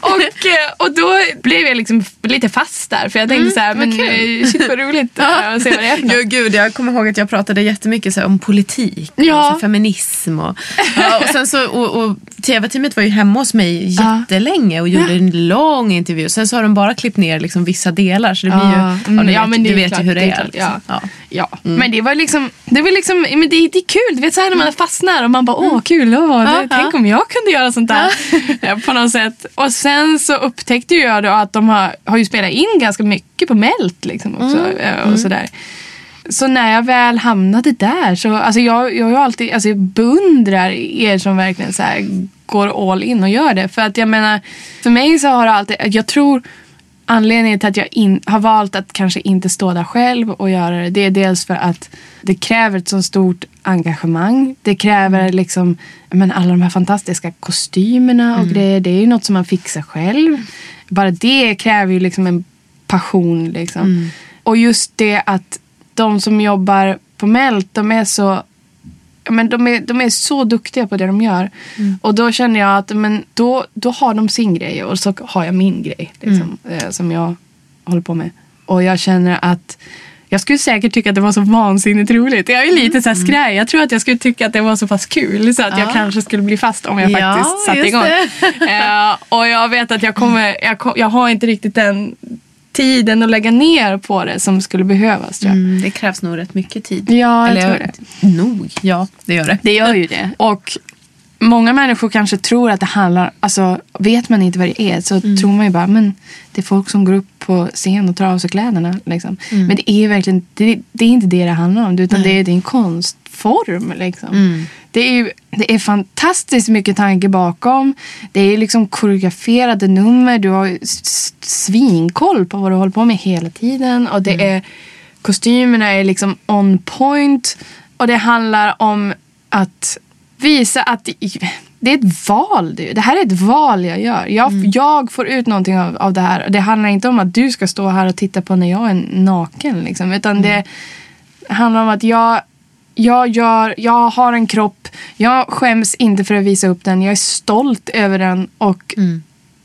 Och, 0.00 0.46
eh, 0.46 0.72
och 0.78 0.94
då 0.94 1.18
blev 1.42 1.60
jag 1.60 1.76
liksom 1.76 2.04
lite 2.22 2.48
fast 2.48 2.90
där. 2.90 3.08
För 3.08 3.18
jag 3.18 3.28
tänkte 3.28 3.50
så 3.50 3.60
här, 3.60 3.74
men 3.74 3.92
eh, 4.00 4.46
shit 4.50 4.68
vad 4.68 4.78
roligt 4.78 5.18
att 5.18 5.62
se 5.62 5.70
vad 5.70 5.78
det 5.78 5.86
är 5.86 5.96
för 5.96 6.02
något. 6.06 6.12
Jo, 6.16 6.22
gud, 6.24 6.54
jag 6.54 6.74
kommer 6.74 6.92
ihåg 6.92 7.08
att 7.08 7.16
jag 7.16 7.30
pratade 7.30 7.55
jättemycket 7.60 8.14
så 8.14 8.24
om 8.24 8.38
politik 8.38 9.12
Ja. 9.16 9.52
och 9.54 9.60
feminism. 9.60 10.38
Och, 10.40 10.56
ja, 10.96 11.18
och, 11.18 11.28
sen 11.28 11.46
så, 11.46 11.68
och, 11.68 12.04
och 12.04 12.16
tv-teamet 12.42 12.96
var 12.96 13.02
ju 13.02 13.08
hemma 13.08 13.40
hos 13.40 13.54
mig 13.54 13.94
Ja. 13.94 14.18
jättelänge 14.20 14.80
och 14.80 14.88
gjorde 14.88 15.12
en 15.12 15.48
lång 15.48 15.92
intervju. 15.92 16.28
Sen 16.28 16.48
så 16.48 16.56
har 16.56 16.62
de 16.62 16.74
bara 16.74 16.94
klippt 16.94 17.16
ner 17.16 17.40
liksom, 17.40 17.64
vissa 17.64 17.90
delar. 17.92 18.34
Så 18.34 18.46
det 18.46 18.52
blir 18.52 18.64
ju, 18.64 18.70
Ja, 18.76 18.98
ja, 19.04 19.10
mm, 19.10 19.28
ja, 19.28 19.46
men 19.46 19.62
du 19.62 19.74
vet 19.74 19.88
klart, 19.88 20.00
ju 20.00 20.04
hur 20.04 20.14
det, 20.14 20.20
det 20.20 20.26
är 20.26 20.34
klart, 20.34 20.46
liksom. 20.54 20.80
ja. 20.86 21.00
Ja. 21.02 21.08
Ja, 21.28 21.48
men 21.62 21.90
det 21.90 22.00
var 22.00 22.14
liksom, 22.14 22.50
det 22.64 22.82
var 22.82 22.90
liksom, 22.90 23.20
men 23.30 23.40
det, 23.40 23.48
det 23.48 23.78
är 23.78 23.86
kul. 23.88 24.16
Du 24.16 24.20
vet 24.20 24.34
så 24.34 24.40
här 24.40 24.50
när 24.50 24.56
man 24.56 24.72
fastnar 24.72 25.24
och 25.24 25.30
man 25.30 25.44
bara, 25.44 25.56
åh 25.56 25.80
kul, 25.80 26.14
åh, 26.14 26.44
Ja, 26.44 26.62
det, 26.62 26.68
tänk 26.70 26.94
ja. 26.94 26.98
om 26.98 27.06
jag 27.06 27.28
kunde 27.28 27.50
göra 27.50 27.72
sånt 27.72 27.88
där. 27.88 28.10
Ja, 28.60 28.78
på 28.86 28.92
något 28.92 29.10
sätt. 29.12 29.46
Och 29.54 29.72
sen 29.72 30.18
så 30.18 30.34
upptäckte 30.36 30.94
jag 30.94 31.22
då 31.24 31.28
att 31.30 31.52
de 31.52 31.68
har, 31.68 31.96
har 32.04 32.16
ju 32.16 32.24
spelat 32.24 32.50
in 32.50 32.66
ganska 32.80 33.02
mycket 33.02 33.48
på 33.48 33.54
Melt 33.54 34.04
liksom 34.04 34.34
också. 34.36 34.72
eh, 34.78 35.12
Och 35.12 35.18
sådär. 35.20 35.46
Så 36.28 36.46
när 36.46 36.72
jag 36.72 36.86
väl 36.86 37.18
hamnade 37.18 37.72
där 37.72 38.14
så, 38.14 38.36
alltså 38.36 38.60
jag, 38.60 38.96
jag, 38.96 39.10
ju 39.10 39.16
alltid, 39.16 39.52
alltså 39.52 39.68
jag 39.68 39.78
beundrar 39.78 40.70
er 40.70 41.18
som 41.18 41.36
verkligen 41.36 41.72
så 41.72 41.82
går 42.46 42.92
all 42.92 43.02
in 43.02 43.22
och 43.22 43.28
gör 43.28 43.54
det. 43.54 43.68
För 43.68 43.82
att 43.82 43.96
jag 43.96 44.08
menar, 44.08 44.40
för 44.82 44.90
mig 44.90 45.18
så 45.18 45.28
har 45.28 45.46
det 45.46 45.52
alltid, 45.52 45.76
jag 45.84 46.06
tror 46.06 46.42
anledningen 47.06 47.58
till 47.58 47.68
att 47.68 47.76
jag 47.76 47.88
in, 47.90 48.20
har 48.24 48.38
valt 48.38 48.74
att 48.74 48.92
kanske 48.92 49.20
inte 49.20 49.48
stå 49.48 49.72
där 49.72 49.84
själv 49.84 50.30
och 50.30 50.50
göra 50.50 50.76
det, 50.76 50.90
det 50.90 51.00
är 51.00 51.10
dels 51.10 51.46
för 51.46 51.54
att 51.54 51.90
det 52.22 52.34
kräver 52.34 52.78
ett 52.78 52.88
så 52.88 53.02
stort 53.02 53.44
engagemang. 53.62 54.56
Det 54.62 54.74
kräver 54.74 55.32
liksom, 55.32 55.76
jag 56.10 56.18
menar, 56.18 56.34
alla 56.34 56.48
de 56.48 56.62
här 56.62 56.70
fantastiska 56.70 57.32
kostymerna 57.40 58.40
och 58.40 58.48
grejer. 58.48 58.80
Det 58.80 58.90
är 58.90 59.00
ju 59.00 59.06
något 59.06 59.24
som 59.24 59.32
man 59.32 59.44
fixar 59.44 59.82
själv. 59.82 60.38
Bara 60.88 61.10
det 61.10 61.54
kräver 61.54 61.92
ju 61.92 62.00
liksom 62.00 62.26
en 62.26 62.44
passion. 62.86 63.48
Liksom. 63.48 64.10
Och 64.42 64.56
just 64.56 64.92
det 64.96 65.22
att 65.26 65.58
de 65.96 66.20
som 66.20 66.40
jobbar 66.40 66.98
på 67.16 67.26
Melt, 67.26 67.68
de 67.72 67.92
är 67.92 68.04
så 68.04 68.42
men 69.30 69.48
de, 69.48 69.66
är, 69.66 69.80
de 69.80 70.00
är 70.00 70.10
så 70.10 70.44
duktiga 70.44 70.86
på 70.86 70.96
det 70.96 71.06
de 71.06 71.20
gör. 71.22 71.50
Och 72.00 72.14
då 72.14 72.32
känner 72.32 72.60
jag 72.60 72.78
att 72.78 72.90
men 72.96 73.24
då, 73.34 73.64
då 73.74 73.90
har 73.90 74.14
de 74.14 74.28
sin 74.28 74.54
grej 74.54 74.84
och 74.84 74.98
så 74.98 75.14
har 75.20 75.44
jag 75.44 75.54
min 75.54 75.82
grej 75.82 76.12
liksom, 76.20 76.58
eh, 76.70 76.90
som 76.90 77.12
jag 77.12 77.36
håller 77.84 78.02
på 78.02 78.14
med. 78.14 78.30
Och 78.66 78.82
jag 78.82 78.98
känner 78.98 79.38
att 79.42 79.78
jag 80.28 80.40
skulle 80.40 80.58
säkert 80.58 80.92
tycka 80.94 81.08
att 81.10 81.14
det 81.14 81.20
var 81.20 81.32
så 81.32 81.40
vansinnigt 81.40 82.10
roligt. 82.10 82.48
Jag 82.48 82.66
är 82.68 82.74
lite 82.74 83.02
så 83.02 83.08
här 83.08 83.16
skraj. 83.16 83.54
Jag 83.56 83.68
tror 83.68 83.82
att 83.82 83.92
jag 83.92 84.00
skulle 84.00 84.18
tycka 84.18 84.46
att 84.46 84.52
det 84.52 84.60
var 84.60 84.76
så 84.76 84.86
pass 84.86 85.06
kul 85.06 85.54
så 85.54 85.62
att 85.62 85.78
jag 85.78 85.88
Ja. 85.88 85.92
kanske 85.92 86.22
skulle 86.22 86.42
bli 86.42 86.56
fast 86.56 86.86
om 86.86 86.98
jag 86.98 87.10
Ja, 87.10 87.34
faktiskt 87.34 87.64
satte 87.66 87.88
igång. 87.88 88.68
Eh, 88.68 89.16
och 89.28 89.48
jag 89.48 89.68
vet 89.68 89.90
att 89.90 90.02
jag 90.02 90.14
kommer, 90.14 90.56
jag, 90.64 90.78
kom, 90.78 90.92
jag 90.96 91.08
har 91.08 91.28
inte 91.28 91.46
riktigt 91.46 91.74
den 91.74 92.16
tiden 92.76 93.22
att 93.22 93.30
lägga 93.30 93.50
ner 93.50 93.98
på 93.98 94.24
det 94.24 94.40
som 94.40 94.60
skulle 94.60 94.84
behövas 94.84 95.38
tror 95.38 95.50
jag. 95.50 95.58
Mm, 95.58 95.82
det 95.82 95.90
krävs 95.90 96.22
nog 96.22 96.36
rätt 96.36 96.54
mycket 96.54 96.84
tid. 96.84 97.10
Ja, 97.10 97.16
jag 97.16 97.50
Eller, 97.50 97.62
tror 97.62 97.86
det. 98.20 98.28
Nog, 98.28 98.72
ja 98.82 99.06
det 99.24 99.34
gör 99.34 99.46
det. 99.46 99.58
Det 99.62 99.72
gör 99.72 99.94
ju 99.94 100.06
det. 100.06 100.30
Och 100.36 100.78
många 101.38 101.72
människor 101.72 102.08
kanske 102.08 102.36
tror 102.36 102.70
att 102.70 102.80
det 102.80 102.86
handlar, 102.86 103.32
alltså 103.40 103.80
vet 103.98 104.28
man 104.28 104.42
inte 104.42 104.58
vad 104.58 104.68
det 104.68 104.82
är 104.82 105.00
så 105.00 105.20
tror 105.20 105.52
man 105.52 105.66
ju 105.66 105.72
bara 105.72 105.86
men 105.86 106.14
det 106.52 106.60
är 106.60 106.62
folk 106.62 106.90
som 106.90 107.04
går 107.04 107.12
upp 107.12 107.26
på 107.38 107.68
scen 107.74 108.08
och 108.08 108.14
drar 108.14 108.26
av 108.26 108.38
sig 108.38 108.50
kläderna. 108.50 109.00
Liksom. 109.04 109.36
Men 109.50 109.76
det 109.76 109.90
är 109.90 110.00
ju 110.00 110.08
verkligen, 110.08 110.46
det, 110.54 110.78
det 110.92 111.04
är 111.04 111.08
inte 111.08 111.26
det 111.26 111.44
det 111.44 111.50
handlar 111.50 111.86
om 111.86 111.98
utan 111.98 112.22
det 112.22 112.38
är, 112.38 112.44
det 112.44 112.50
är 112.50 112.54
en 112.54 112.62
konstform. 112.62 113.92
Liksom. 113.96 114.66
Det, 114.96 115.00
är 115.00 115.12
ju, 115.12 115.30
det 115.50 115.74
är 115.74 115.78
fantastiskt 115.78 116.68
mycket 116.68 116.96
tanke 116.96 117.28
bakom. 117.28 117.94
Det 118.32 118.40
är 118.40 118.58
liksom 118.58 118.86
koreograferade 118.86 119.88
nummer. 119.88 120.38
Du 120.38 120.48
har 120.48 120.78
svinkoll 121.44 122.46
på 122.46 122.56
vad 122.56 122.72
du 122.72 122.76
håller 122.76 122.92
på 122.92 123.04
med 123.04 123.16
hela 123.16 123.50
tiden. 123.50 124.08
Och 124.08 124.22
det 124.22 124.44
är 124.44 124.62
kostymerna 125.22 125.86
är 125.86 126.04
liksom 126.04 126.36
on 126.46 126.78
point. 126.78 127.56
Och 127.96 128.06
det 128.06 128.16
handlar 128.16 128.82
om 128.82 129.14
att 129.48 129.98
visa 130.36 130.82
att 130.82 131.04
det, 131.04 131.14
det 131.80 131.90
är 131.90 131.98
ett 131.98 132.28
val. 132.28 132.74
Det, 132.74 132.92
det 132.92 133.00
här 133.00 133.16
är 133.16 133.26
ett 133.26 133.40
val 133.40 133.84
jag 133.84 134.00
gör. 134.00 134.26
Jag, 134.26 134.52
jag 134.74 135.12
får 135.12 135.26
ut 135.26 135.46
någonting 135.46 135.78
av, 135.78 135.96
av 135.96 136.12
det 136.12 136.20
här. 136.20 136.50
Det 136.50 136.60
handlar 136.60 136.88
inte 136.88 137.08
om 137.08 137.18
att 137.18 137.34
du 137.34 137.50
ska 137.50 137.66
stå 137.66 137.88
här 137.88 138.06
och 138.06 138.16
titta 138.16 138.42
på 138.42 138.56
när 138.56 138.70
jag 138.70 138.90
är 138.90 139.06
naken. 139.12 139.80
Liksom, 139.80 140.12
utan 140.12 140.42
det 140.42 140.64
handlar 141.48 141.82
om 141.82 141.88
att 141.88 142.02
jag, 142.02 142.40
jag, 142.98 143.28
gör, 143.28 143.74
jag 143.78 144.08
har 144.10 144.32
en 144.32 144.46
kropp. 144.46 144.88
Jag 145.16 145.46
skäms 145.48 145.94
inte 145.94 146.24
för 146.24 146.34
att 146.34 146.44
visa 146.44 146.68
upp 146.68 146.84
den. 146.84 147.02
Jag 147.02 147.12
är 147.12 147.16
stolt 147.16 147.88
över 147.88 148.18
den. 148.18 148.48
Och 148.58 148.94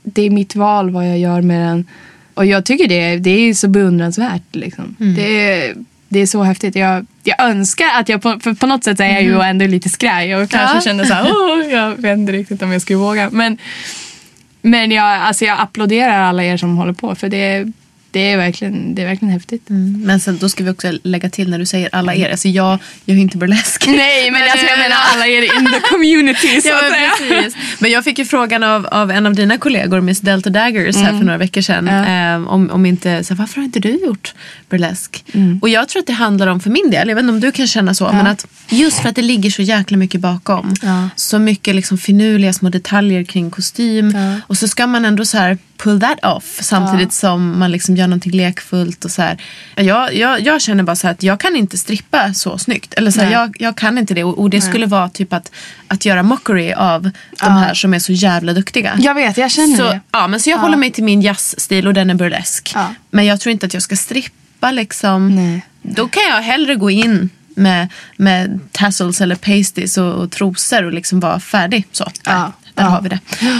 det 0.03 0.21
är 0.21 0.29
mitt 0.29 0.55
val 0.55 0.89
vad 0.89 1.07
jag 1.09 1.19
gör 1.19 1.41
med 1.41 1.67
den. 1.67 1.85
Och 2.33 2.45
jag 2.45 2.65
tycker 2.65 2.87
det, 2.87 3.17
det 3.17 3.29
är 3.49 3.53
så 3.53 3.67
beundransvärt. 3.67 4.43
Liksom. 4.51 4.95
Det, 4.97 5.49
är, 5.51 5.73
det 6.09 6.19
är 6.19 6.25
så 6.25 6.43
häftigt. 6.43 6.75
Jag, 6.75 7.05
jag 7.23 7.39
önskar 7.41 7.85
att 7.99 8.09
jag 8.09 8.21
på, 8.21 8.39
för 8.43 8.53
på 8.53 8.65
något 8.67 8.83
sätt 8.83 8.99
är 8.99 9.05
jag 9.09 9.23
ju 9.23 9.41
ändå 9.41 9.65
lite 9.67 9.89
skraj 9.89 10.35
och 10.35 10.49
kanske 10.49 10.77
Ja. 10.77 10.81
känner 10.81 11.05
så 11.05 11.13
här, 11.13 11.31
"Åh, 11.31 11.71
jag 11.71 11.89
vet 12.01 12.17
inte 12.17 12.31
riktigt 12.31 12.61
om 12.61 12.71
jag 12.71 12.81
skulle 12.81 12.97
våga. 12.99 13.29
Men, 13.29 13.57
men 14.61 14.91
jag, 14.91 15.05
alltså 15.05 15.45
jag 15.45 15.59
applåderar 15.59 16.21
alla 16.21 16.43
er 16.43 16.57
som 16.57 16.77
håller 16.77 16.93
på 16.93 17.15
för 17.15 17.29
det, 17.29 17.71
det 18.11 18.31
är 18.31 18.37
verkligen, 18.37 18.95
det 18.95 19.01
är 19.01 19.05
verkligen 19.05 19.33
häftigt. 19.33 19.69
Mm. 19.69 20.01
Men 20.05 20.19
sen, 20.19 20.37
då 20.37 20.49
ska 20.49 20.63
vi 20.63 20.69
också 20.69 20.91
lägga 21.03 21.29
till 21.29 21.49
när 21.49 21.59
du 21.59 21.65
säger 21.65 21.89
alla 21.91 22.15
er. 22.15 22.31
Alltså 22.31 22.47
jag, 22.47 22.79
jag 23.05 23.13
är 23.13 23.15
ju 23.15 23.21
inte 23.21 23.37
burlesk. 23.37 23.87
Nej, 23.87 24.31
men 24.31 24.43
alltså, 24.43 24.65
jag 24.65 24.79
menar 24.79 24.97
alla 25.13 25.27
er 25.27 25.41
in 25.41 25.65
the 25.65 25.79
community 25.79 26.61
så 26.61 26.67
Ja, 26.67 26.81
men, 27.29 27.51
men 27.79 27.91
jag 27.91 28.03
fick 28.03 28.19
ju 28.19 28.25
frågan 28.25 28.63
av, 28.63 28.87
av 28.87 29.11
en 29.11 29.25
av 29.25 29.35
dina 29.35 29.57
kollegor, 29.57 30.01
Miss 30.01 30.19
Delta 30.19 30.49
Daggers, 30.49 30.95
här 30.95 31.17
för 31.17 31.25
några 31.25 31.37
veckor 31.37 31.61
sedan. 31.61 31.87
Ja. 31.87 32.35
Eh, 32.35 32.47
om, 32.47 32.69
om 32.69 32.85
inte, 32.85 33.23
så 33.23 33.33
här, 33.33 33.39
varför 33.39 33.55
har 33.55 33.63
inte 33.63 33.79
du 33.79 33.89
gjort 33.89 34.33
burlesk? 34.69 35.23
Och 35.61 35.69
jag 35.69 35.89
tror 35.89 35.99
att 35.99 36.07
det 36.07 36.13
handlar 36.13 36.47
om, 36.47 36.59
för 36.59 36.69
min 36.69 36.91
del, 36.91 37.07
jag 37.07 37.15
vet 37.15 37.23
inte 37.23 37.33
om 37.33 37.39
du 37.39 37.51
kan 37.51 37.67
känna 37.67 37.93
så, 37.93 38.11
men 38.11 38.27
att 38.27 38.47
just 38.69 38.99
för 38.99 39.09
att 39.09 39.15
det 39.15 39.21
ligger 39.21 39.49
så 39.49 39.61
jäkla 39.61 39.97
mycket 39.97 40.21
bakom. 40.21 40.73
Ja. 40.81 41.09
Så 41.15 41.39
mycket 41.39 41.75
liksom 41.75 41.97
finurliga 41.97 42.53
små 42.53 42.69
detaljer 42.69 43.23
kring 43.23 43.51
kostym. 43.51 44.11
Ja. 44.11 44.41
Och 44.47 44.57
så 44.57 44.67
ska 44.67 44.87
man 44.87 45.05
ändå 45.05 45.25
så 45.25 45.37
här 45.37 45.57
pull 45.83 45.99
that 45.99 46.25
off 46.25 46.59
samtidigt 46.61 47.13
som 47.13 47.59
man 47.59 47.71
liksom 47.71 47.95
gör 47.97 48.07
någonting 48.07 48.31
lekfullt. 48.31 49.05
Och 49.05 49.11
så 49.11 49.21
här. 49.21 49.37
Jag, 49.75 50.13
jag, 50.13 50.41
jag 50.41 50.61
känner 50.61 50.83
bara 50.83 50.95
så 50.95 51.07
att 51.07 51.23
jag 51.23 51.39
kan 51.39 51.55
inte 51.55 51.77
strippa 51.77 52.33
så 52.33 52.57
snyggt. 52.57 52.93
Eller 52.93 53.11
så 53.11 53.19
här, 53.19 53.27
Nej. 53.27 53.33
jag, 53.33 53.55
jag 53.59 53.77
kan 53.77 53.97
inte 53.97 54.13
det. 54.13 54.23
Och, 54.23 54.39
och 54.39 54.49
det 54.49 54.61
skulle 54.61 54.85
vara 54.85 55.09
typ 55.09 55.33
att, 55.33 55.51
att 55.87 56.05
göra 56.05 56.23
mockery 56.23 56.73
av 56.73 57.09
de 57.39 57.51
här 57.51 57.73
som 57.73 57.93
är 57.93 57.99
så 57.99 58.11
jävla 58.11 58.53
duktiga. 58.53 58.95
Jag 58.99 59.15
vet, 59.15 59.37
jag 59.37 59.51
känner 59.51 59.77
så, 59.77 59.83
det. 59.83 59.99
ja, 60.11 60.27
men 60.27 60.39
så 60.39 60.49
jag 60.49 60.57
håller 60.57 60.77
mig 60.77 60.91
till 60.91 61.03
min 61.03 61.21
jazzstil 61.21 61.87
och 61.87 61.93
den 61.93 62.09
är 62.09 62.15
burlesk. 62.15 62.71
Ja. 62.75 62.93
Men 63.09 63.25
jag 63.25 63.39
tror 63.39 63.51
inte 63.51 63.65
att 63.65 63.73
jag 63.73 63.83
ska 63.83 63.95
strippa 63.95 64.71
liksom. 64.71 65.35
Nej. 65.35 65.65
Då 65.81 66.07
kan 66.07 66.23
jag 66.23 66.41
hellre 66.41 66.75
gå 66.75 66.89
in 66.89 67.29
med, 67.55 67.87
med 68.17 68.59
tassels 68.71 69.21
eller 69.21 69.35
pasties 69.35 69.97
och, 69.97 70.13
och 70.13 70.31
trosor 70.31 70.83
och 70.83 70.93
liksom 70.93 71.19
vara 71.19 71.39
färdig. 71.39 71.87
Så, 71.91 72.11
Ja. 72.23 72.51
Där 72.81 72.89
Ja. 72.89 72.95
har 72.95 73.01
vi 73.01 73.09
det. 73.09 73.19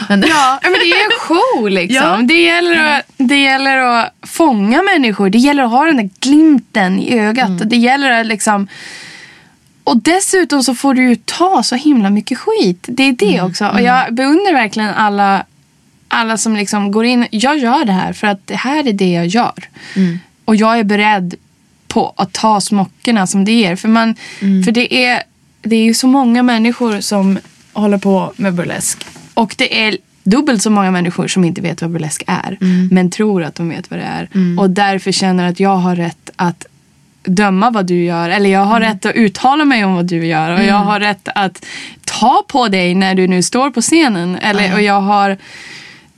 Men, 0.10 0.23
Ja, 0.27 0.60
men 0.63 0.71
det 0.73 0.91
är 0.91 1.05
en 1.05 1.19
show 1.19 1.69
liksom. 1.69 1.95
Ja. 2.07 2.19
Det, 2.23 2.41
gäller 2.43 2.97
att, 2.97 3.03
det 3.17 3.38
gäller 3.41 3.77
att 3.77 4.13
fånga 4.21 4.81
människor. 4.81 5.29
Det 5.29 5.38
gäller 5.38 5.63
att 5.63 5.71
ha 5.71 5.86
den 5.86 5.97
där 5.97 6.10
glimten 6.19 6.99
i 6.99 7.19
ögat. 7.19 7.69
Det 7.69 7.77
gäller 7.77 8.12
att 8.21 8.25
liksom... 8.27 8.67
Och 9.84 9.97
dessutom 10.01 10.63
så 10.63 10.75
får 10.75 10.93
du 10.93 11.10
ju 11.10 11.15
ta 11.15 11.63
så 11.63 11.75
himla 11.75 12.10
mycket 12.10 12.38
skit. 12.38 12.86
Det 12.88 13.03
är 13.03 13.13
det 13.13 13.41
också. 13.41 13.67
Och 13.67 13.81
jag 13.81 14.13
beundrar 14.13 14.53
verkligen 14.53 14.89
alla, 14.89 15.45
alla 16.07 16.38
som 16.38 16.55
liksom 16.55 16.91
går 16.91 17.05
in. 17.05 17.27
Jag 17.31 17.57
gör 17.57 17.86
det 17.86 17.91
här 17.91 18.13
för 18.13 18.27
att 18.27 18.47
det 18.47 18.55
här 18.55 18.88
är 18.88 18.93
det 18.93 19.12
jag 19.12 19.27
gör. 19.27 19.53
Och 20.45 20.55
jag 20.55 20.79
är 20.79 20.84
beredd 20.84 21.36
på 21.88 22.13
att 22.17 22.34
ta 22.34 22.62
smockorna 22.62 23.27
som 23.27 23.45
det 23.45 23.51
ger. 23.51 23.75
För, 23.75 23.88
man, 23.88 24.15
för 24.65 24.71
det, 24.71 25.05
är, 25.05 25.23
det 25.62 25.75
är 25.75 25.84
ju 25.84 25.93
så 25.93 26.07
många 26.07 26.43
människor 26.43 26.99
som 27.01 27.39
håller 27.73 27.97
på 27.97 28.34
med 28.36 28.53
burlesk. 28.53 29.05
Och 29.34 29.55
det 29.57 29.81
är 29.88 29.97
dubbelt 30.23 30.62
så 30.62 30.69
många 30.69 30.91
människor 30.91 31.27
som 31.27 31.43
inte 31.43 31.62
vet 31.62 31.81
vad 31.81 31.91
burlesk 31.91 32.23
är. 32.27 32.57
Men 32.91 33.12
tror 33.12 33.43
att 33.43 33.55
de 33.55 33.69
vet 33.69 33.91
vad 33.91 33.99
det 33.99 34.05
är. 34.05 34.29
Och 34.60 34.69
därför 34.69 35.12
känner 35.12 35.49
att 35.49 35.60
jag 35.60 35.75
har 35.75 35.95
rätt 35.95 36.29
att 36.36 36.65
döma 37.23 37.69
vad 37.69 37.86
du 37.86 38.03
gör. 38.03 38.29
Eller 38.29 38.49
jag 38.49 38.65
har 38.65 38.79
rätt 38.79 39.05
att 39.05 39.15
uttala 39.15 39.65
mig 39.65 39.86
om 39.86 39.93
vad 39.95 40.05
du 40.05 40.25
gör. 40.25 40.60
Och 40.60 40.63
jag 40.63 40.75
har 40.75 40.99
rätt 40.99 41.27
att 41.36 41.65
ta 42.05 42.43
på 42.47 42.67
dig 42.67 42.95
när 42.95 43.15
du 43.15 43.27
nu 43.27 43.43
står 43.43 43.69
på 43.69 43.81
scenen. 43.81 44.36
Eller, 44.36 44.73
och 44.73 44.81
jag 44.81 45.01
har... 45.01 45.38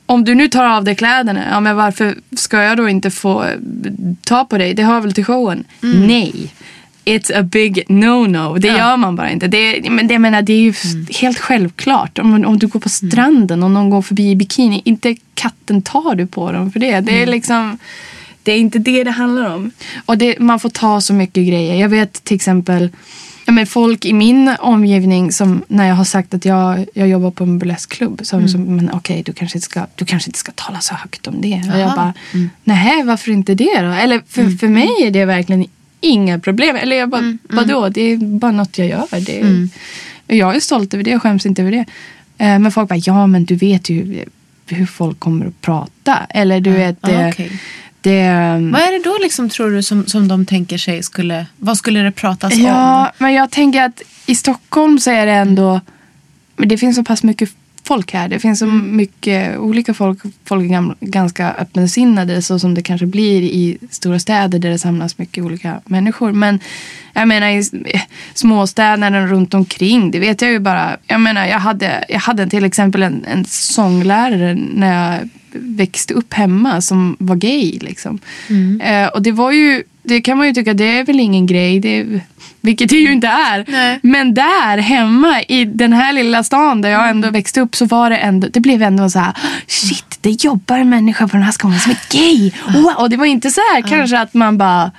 Om 0.05 0.23
du 0.25 0.35
nu 0.35 0.47
tar 0.47 0.65
av 0.65 0.83
dig 0.83 0.95
kläderna, 0.95 1.41
ja, 1.51 1.59
men 1.59 1.75
varför 1.75 2.15
ska 2.37 2.61
jag 2.61 2.77
då 2.77 2.89
inte 2.89 3.11
få 3.11 3.45
ta 4.23 4.45
på 4.45 4.57
dig? 4.57 4.73
Det 4.73 4.83
hör 4.83 5.01
väl 5.01 5.13
till 5.13 5.25
showen? 5.25 5.63
Nej. 5.81 6.53
It's 7.05 7.39
a 7.39 7.43
big 7.43 7.83
no-no. 7.87 8.59
Det 8.59 8.67
gör 8.67 8.97
man 8.97 9.15
bara 9.15 9.29
inte. 9.29 9.47
Det, 9.47 9.89
men 9.89 10.07
det, 10.07 10.13
jag 10.13 10.21
menar, 10.21 10.41
det 10.41 10.53
är 10.53 10.61
ju 10.61 10.73
helt 11.21 11.39
självklart. 11.39 12.19
Om, 12.19 12.45
om 12.45 12.59
du 12.59 12.67
går 12.67 12.79
på 12.79 12.89
stranden 12.89 13.63
och 13.63 13.71
någon 13.71 13.89
går 13.89 14.01
förbi 14.01 14.31
i 14.31 14.35
bikini, 14.35 14.81
inte 14.85 15.15
katten 15.33 15.81
tar 15.81 16.15
du 16.15 16.27
på 16.27 16.51
dem 16.51 16.71
för 16.71 16.79
det. 16.79 16.99
Det 16.99 17.21
är 17.21 17.25
liksom... 17.25 17.77
Det 18.43 18.51
är 18.51 18.57
inte 18.57 18.79
det 18.79 19.03
det 19.03 19.11
handlar 19.11 19.55
om. 19.55 19.71
Och 20.05 20.17
det, 20.17 20.39
man 20.39 20.59
får 20.59 20.69
ta 20.69 21.01
så 21.01 21.13
mycket 21.13 21.47
grejer. 21.47 21.75
Jag 21.75 21.89
vet 21.89 22.23
till 22.23 22.35
exempel 22.35 22.89
ja, 23.45 23.51
men 23.51 23.67
folk 23.67 24.05
i 24.05 24.13
min 24.13 24.55
omgivning 24.59 25.31
som 25.31 25.63
när 25.67 25.87
jag 25.87 25.95
har 25.95 26.03
sagt 26.03 26.33
att 26.33 26.45
jag, 26.45 26.85
jag 26.93 27.07
jobbar 27.07 27.31
på 27.31 27.43
en 27.43 27.59
burleskklubb. 27.59 28.21
Så 28.23 28.35
mm. 28.35 28.49
som, 28.49 28.75
men 28.75 28.91
okej, 28.93 29.23
du, 29.25 29.33
kanske 29.33 29.57
inte 29.57 29.65
ska, 29.65 29.85
du 29.95 30.05
kanske 30.05 30.29
inte 30.29 30.39
ska 30.39 30.51
tala 30.51 30.79
så 30.79 30.95
högt 30.95 31.27
om 31.27 31.41
det. 31.41 31.61
Och 31.73 31.79
jag 31.79 31.95
bara, 31.95 32.13
nej 32.63 33.03
varför 33.03 33.31
inte 33.31 33.55
det 33.55 33.81
då? 33.81 33.91
Eller 33.91 34.21
för, 34.27 34.57
för 34.57 34.67
mig 34.67 34.89
är 35.01 35.11
det 35.11 35.25
verkligen 35.25 35.65
inga 36.03 36.39
problem. 36.39 36.75
Eller 36.75 36.95
jag 36.95 37.09
bara, 37.09 37.21
mm. 37.21 37.37
vadå? 37.49 37.89
Det 37.89 38.01
är 38.01 38.17
bara 38.17 38.51
något 38.51 38.77
jag 38.77 38.87
gör. 38.87 39.07
Det 39.11 39.39
är, 39.41 39.67
Jag 40.27 40.55
är 40.55 40.59
stolt 40.59 40.93
över 40.93 41.03
det 41.03 41.15
och 41.15 41.21
skäms 41.21 41.45
inte 41.45 41.61
över 41.61 41.71
det. 41.71 41.85
Eh, 42.37 42.59
Men 42.59 42.71
folk 42.71 42.89
bara, 42.89 42.99
ja 43.03 43.27
men 43.27 43.45
du 43.45 43.55
vet 43.55 43.89
ju 43.89 44.25
hur 44.67 44.85
folk 44.85 45.19
kommer 45.19 45.45
att 45.45 45.61
prata. 45.61 46.17
Eller 46.29 46.59
du 46.59 46.71
vet, 46.71 46.97
Ja, 47.01 47.09
det, 47.09 47.29
okej. 47.29 47.51
det, 48.01 48.21
Vad 48.73 48.81
är 48.81 48.91
det 48.99 49.03
då 49.03 49.17
liksom 49.23 49.49
tror 49.49 49.71
du 49.71 49.83
som, 49.83 50.05
som 50.05 50.27
de 50.27 50.45
tänker 50.45 50.77
sig 50.77 51.03
skulle, 51.03 51.45
vad 51.57 51.77
skulle 51.77 51.99
det 51.99 52.11
pratas 52.11 52.55
Ja, 52.55 53.01
om? 53.01 53.11
men 53.17 53.33
jag 53.33 53.51
tänker 53.51 53.83
att 53.83 54.01
i 54.25 54.35
Stockholm 54.35 54.99
så 54.99 55.11
är 55.11 55.25
det 55.25 55.31
ändå... 55.31 55.81
Men 56.55 56.67
det 56.69 56.77
finns 56.77 56.95
så 56.95 57.03
pass 57.03 57.23
mycket 57.23 57.49
folk 57.83 58.13
här. 58.13 58.27
Det 58.27 58.39
finns 58.39 58.59
så 58.59 58.65
mycket 58.65 59.57
olika 59.57 59.93
folk. 59.93 60.19
Folk 60.45 60.71
är 60.71 60.95
ganska 60.99 61.53
öppensinnade 61.53 62.41
så 62.41 62.59
som 62.59 62.73
det 62.73 62.81
kanske 62.81 63.05
blir 63.05 63.41
i 63.41 63.77
stora 63.89 64.19
städer 64.19 64.59
där 64.59 64.69
det 64.69 64.79
samlas 64.79 65.17
mycket 65.17 65.43
olika 65.43 65.81
människor. 65.85 66.31
Men 66.31 66.59
jag 67.13 67.27
menar 67.27 67.49
i 67.49 67.63
småstäderna 68.33 69.27
runt 69.27 69.53
omkring, 69.53 70.11
det 70.11 70.19
vet 70.19 70.41
jag 70.41 70.51
ju 70.51 70.59
bara. 70.59 70.97
Jag 71.07 71.21
menar, 71.21 71.45
jag 71.45 71.59
hade, 71.59 72.05
jag 72.09 72.19
hade 72.19 72.49
till 72.49 72.65
exempel 72.65 73.03
en, 73.03 73.25
en 73.25 73.45
sånglärare 73.45 74.53
när 74.53 75.11
jag 75.11 75.29
växte 75.53 76.13
upp 76.13 76.33
hemma 76.33 76.81
som 76.81 77.15
var 77.19 77.35
gay. 77.35 77.79
Liksom. 77.81 78.19
Eh, 78.81 79.07
och 79.07 79.21
det 79.21 79.31
var 79.31 79.51
ju, 79.51 79.83
det 80.03 80.21
kan 80.21 80.37
man 80.37 80.47
ju 80.47 80.53
tycka, 80.53 80.73
det 80.73 80.97
är 80.97 81.03
väl 81.03 81.19
ingen 81.19 81.45
grej. 81.45 81.79
Det, 81.79 82.21
vilket 82.61 82.89
det 82.89 82.95
ju 82.95 83.11
inte 83.11 83.27
är. 83.27 83.65
Nej. 83.67 83.99
Men 84.03 84.33
där 84.33 84.77
hemma 84.77 85.41
i 85.41 85.65
den 85.65 85.93
här 85.93 86.13
lilla 86.13 86.43
stan 86.43 86.81
där 86.81 86.89
jag 86.89 87.09
ändå 87.09 87.29
växte 87.29 87.61
upp 87.61 87.75
så 87.75 87.85
var 87.85 88.09
det 88.09 88.17
ändå, 88.17 88.47
det 88.51 88.59
blev 88.59 88.81
ändå 88.81 89.09
så 89.09 89.19
här, 89.19 89.33
shit, 89.67 90.17
det 90.21 90.43
jobbar 90.43 90.79
en 90.79 90.89
människa 90.89 91.27
på 91.27 91.37
den 91.37 91.43
här 91.43 91.51
skolan 91.51 91.79
som 91.79 91.91
är 91.91 91.97
gay. 92.11 92.51
Wow. 92.67 92.93
Och 92.97 93.09
det 93.09 93.17
var 93.17 93.25
inte 93.25 93.51
så 93.51 93.61
här 93.73 93.81
kanske 93.81 94.19
att 94.19 94.33
man 94.33 94.57
bara 94.57 94.91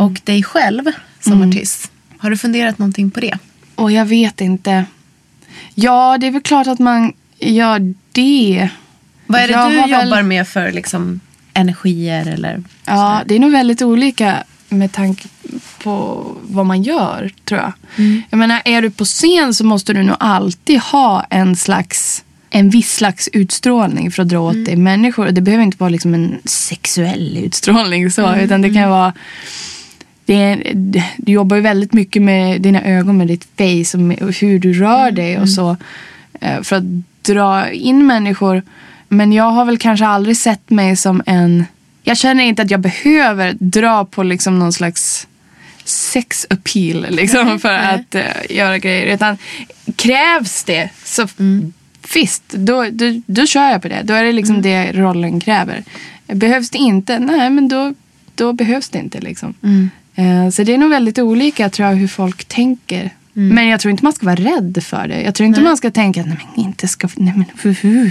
och 0.00 0.20
dig 0.24 0.42
själv 0.42 0.84
som 1.20 1.48
artist? 1.48 1.90
Har 2.18 2.30
du 2.30 2.36
funderat 2.36 2.78
någonting 2.78 3.10
på 3.10 3.20
det? 3.20 3.38
Och 3.74 3.92
jag 3.92 4.04
vet 4.06 4.40
inte. 4.40 4.84
Ja, 5.74 6.18
det 6.20 6.26
är 6.26 6.30
väl 6.30 6.42
klart 6.42 6.66
att 6.66 6.78
man 6.78 7.12
gör 7.38 7.94
det. 8.12 8.68
Vad 9.26 9.40
är 9.40 9.46
det 9.48 9.52
Jag 9.52 9.70
du 9.72 9.78
har 9.78 9.88
väl- 9.88 10.04
jobbar 10.04 10.22
med 10.22 10.48
för 10.48 10.72
liksom, 10.72 11.20
energier 11.54 12.26
eller? 12.26 12.62
Ja, 12.86 13.22
det 13.26 13.34
är 13.34 13.38
nog 13.38 13.52
väldigt 13.52 13.82
olika 13.82 14.44
med 14.70 14.92
tanke 14.92 15.28
på 15.82 16.24
vad 16.42 16.66
man 16.66 16.82
gör, 16.82 17.30
tror 17.44 17.60
jag. 17.60 17.72
Jag 18.30 18.38
menar, 18.38 18.62
är 18.64 18.82
du 18.82 18.90
på 18.90 19.04
scen 19.04 19.54
så 19.54 19.64
måste 19.64 19.92
du 19.92 20.02
nog 20.02 20.16
alltid 20.20 20.78
ha 20.80 21.26
en 21.30 21.56
slags 21.56 22.24
en 22.52 22.70
viss 22.70 22.94
slags 22.94 23.28
utstrålning 23.32 24.10
för 24.10 24.22
att 24.22 24.28
dra 24.28 24.38
åt 24.40 24.64
dig 24.64 24.76
människor. 24.76 25.26
Det 25.30 25.40
behöver 25.40 25.64
inte 25.64 25.76
vara 25.80 25.90
liksom 25.90 26.14
en 26.14 26.38
sexuell 26.44 27.36
utstrålning 27.36 28.10
så, 28.10 28.34
utan 28.36 28.62
det 28.62 28.70
kan 28.74 28.90
vara 28.90 29.12
det 30.24 30.34
är, 30.34 30.72
du 31.16 31.32
jobbar 31.32 31.56
ju 31.56 31.62
väldigt 31.62 31.92
mycket 31.92 32.22
med 32.22 32.62
dina 32.62 32.82
ögon, 32.82 33.16
med 33.18 33.26
ditt 33.26 33.46
face 33.56 33.96
och, 33.98 34.02
med, 34.02 34.22
och 34.22 34.32
hur 34.32 34.58
du 34.58 34.72
rör 34.72 35.10
dig 35.10 35.38
och 35.38 35.48
så. 35.48 35.76
eh, 36.40 36.62
För 36.62 36.76
att 36.76 36.84
dra 37.22 37.70
in 37.70 38.06
människor. 38.06 38.62
Men 39.08 39.32
jag 39.32 39.50
har 39.50 39.64
väl 39.64 39.78
kanske 39.78 40.06
aldrig 40.06 40.36
sett 40.36 40.70
mig 40.70 40.96
som 40.96 41.22
en... 41.26 41.64
Jag 42.02 42.16
känner 42.18 42.44
inte 42.44 42.62
att 42.62 42.70
jag 42.70 42.80
behöver 42.80 43.56
dra 43.58 44.04
på 44.04 44.22
liksom 44.22 44.58
någon 44.58 44.72
slags 44.72 45.26
sex 45.84 46.46
appeal 46.50 47.06
liksom, 47.10 47.58
för 47.60 47.72
att 47.72 48.14
eh, 48.14 48.22
göra 48.50 48.78
grejer. 48.78 49.14
Utan 49.14 49.38
krävs 49.96 50.64
det 50.64 50.90
så 51.04 51.28
visst, 52.14 52.42
då, 52.48 52.86
då, 52.90 53.20
då 53.26 53.46
kör 53.46 53.70
jag 53.70 53.82
på 53.82 53.88
det. 53.88 54.00
Då 54.04 54.14
är 54.14 54.24
det 54.24 54.32
liksom 54.32 54.62
det 54.62 54.92
rollen 54.92 55.40
kräver. 55.40 55.84
Behövs 56.26 56.70
det 56.70 56.78
inte? 56.78 57.18
Nej, 57.18 57.50
men 57.50 57.68
då, 57.68 57.94
då 58.34 58.52
behövs 58.52 58.88
det 58.88 58.98
inte. 58.98 59.20
Liksom. 59.20 59.54
Eh, 60.14 60.50
Så 60.50 60.62
det 60.62 60.74
är 60.74 60.78
nog 60.78 60.90
väldigt 60.90 61.18
olika 61.18 61.70
tror 61.70 61.88
jag 61.88 61.96
hur 61.96 62.08
folk 62.08 62.44
tänker. 62.44 63.10
Men 63.48 63.68
jag 63.68 63.80
tror 63.80 63.90
inte 63.90 64.04
man 64.04 64.12
ska 64.12 64.26
vara 64.26 64.36
rädd 64.36 64.78
för 64.82 65.08
det. 65.08 65.22
Jag 65.22 65.34
tror 65.34 65.46
inte 65.46 65.60
man 65.60 65.76
ska 65.76 65.90
tänka 65.90 66.20
att 66.20 66.26
nej, 66.26 66.36
men 66.54 66.64
inte 66.64 66.88
ska, 66.88 67.08
nej, 67.16 67.34
men, 67.36 67.44
hu, 67.62 67.74
hu. 67.82 68.10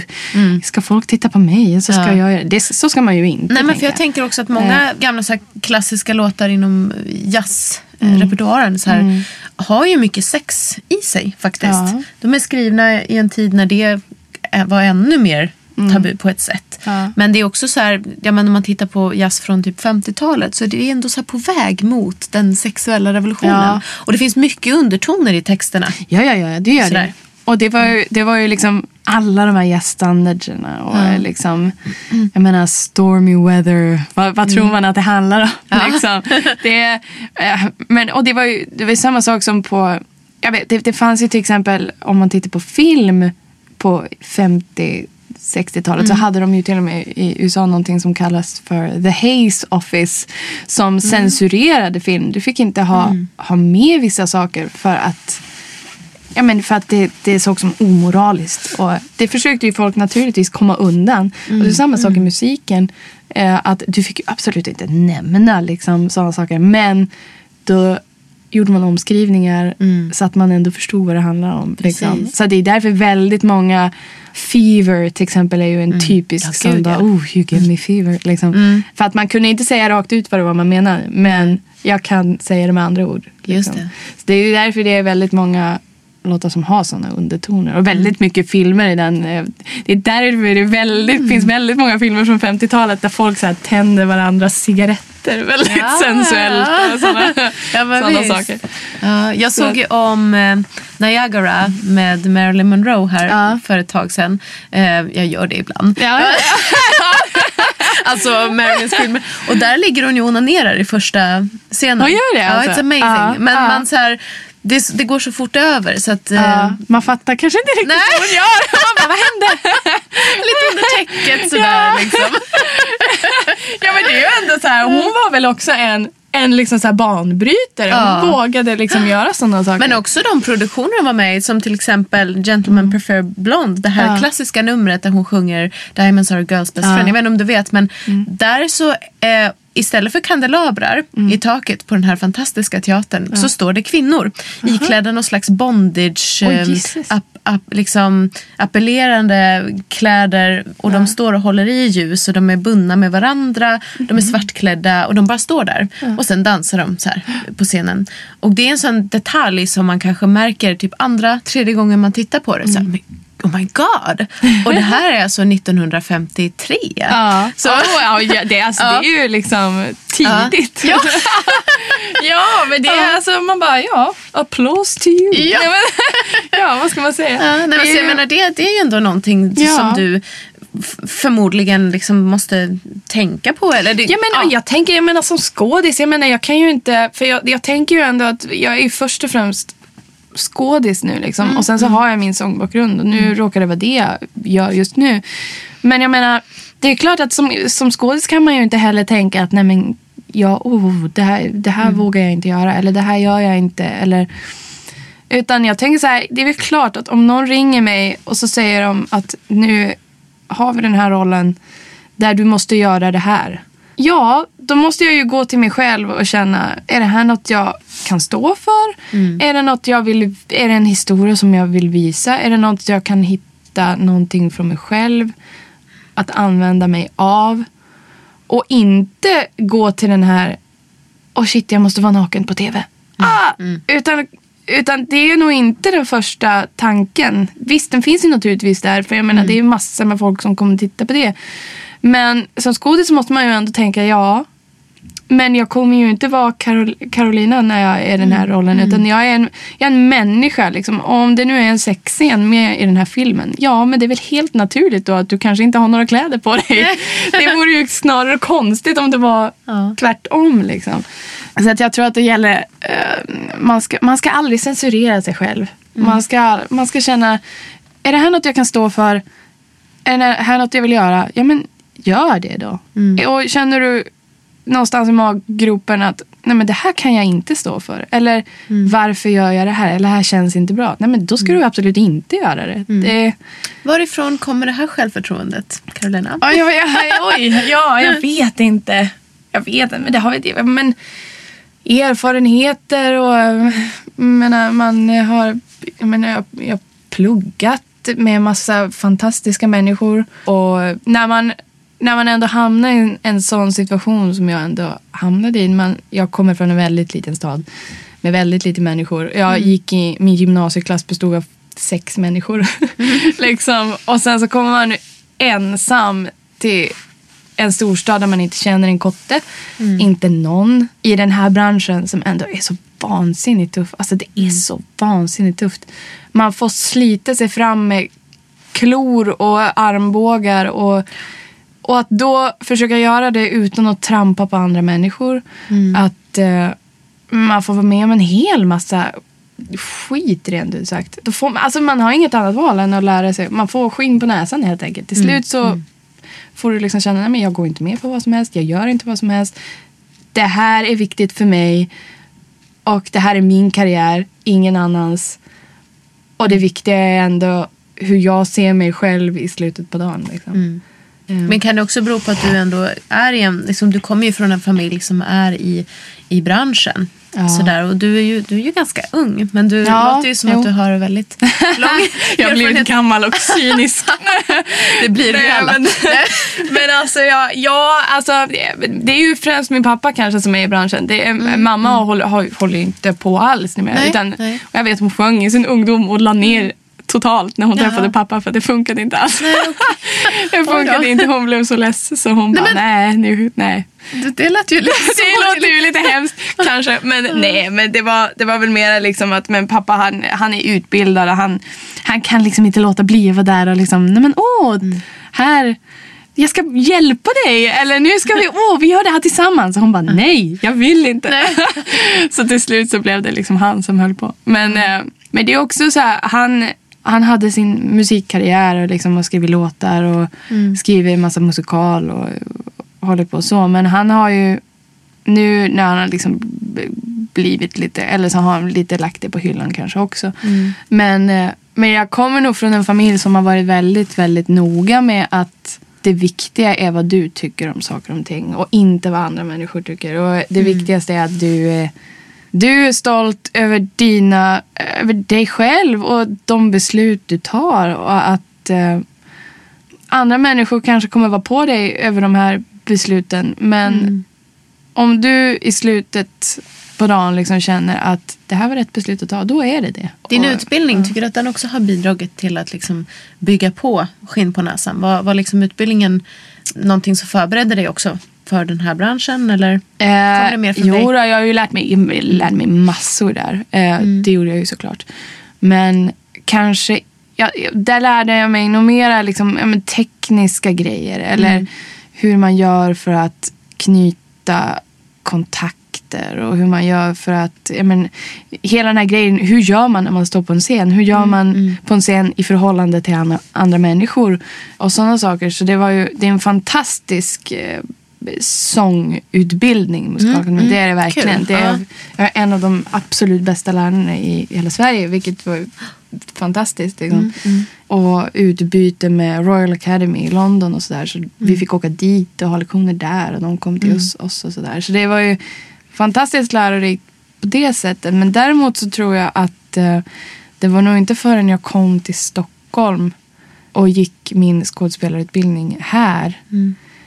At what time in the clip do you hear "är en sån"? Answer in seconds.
158.66-159.08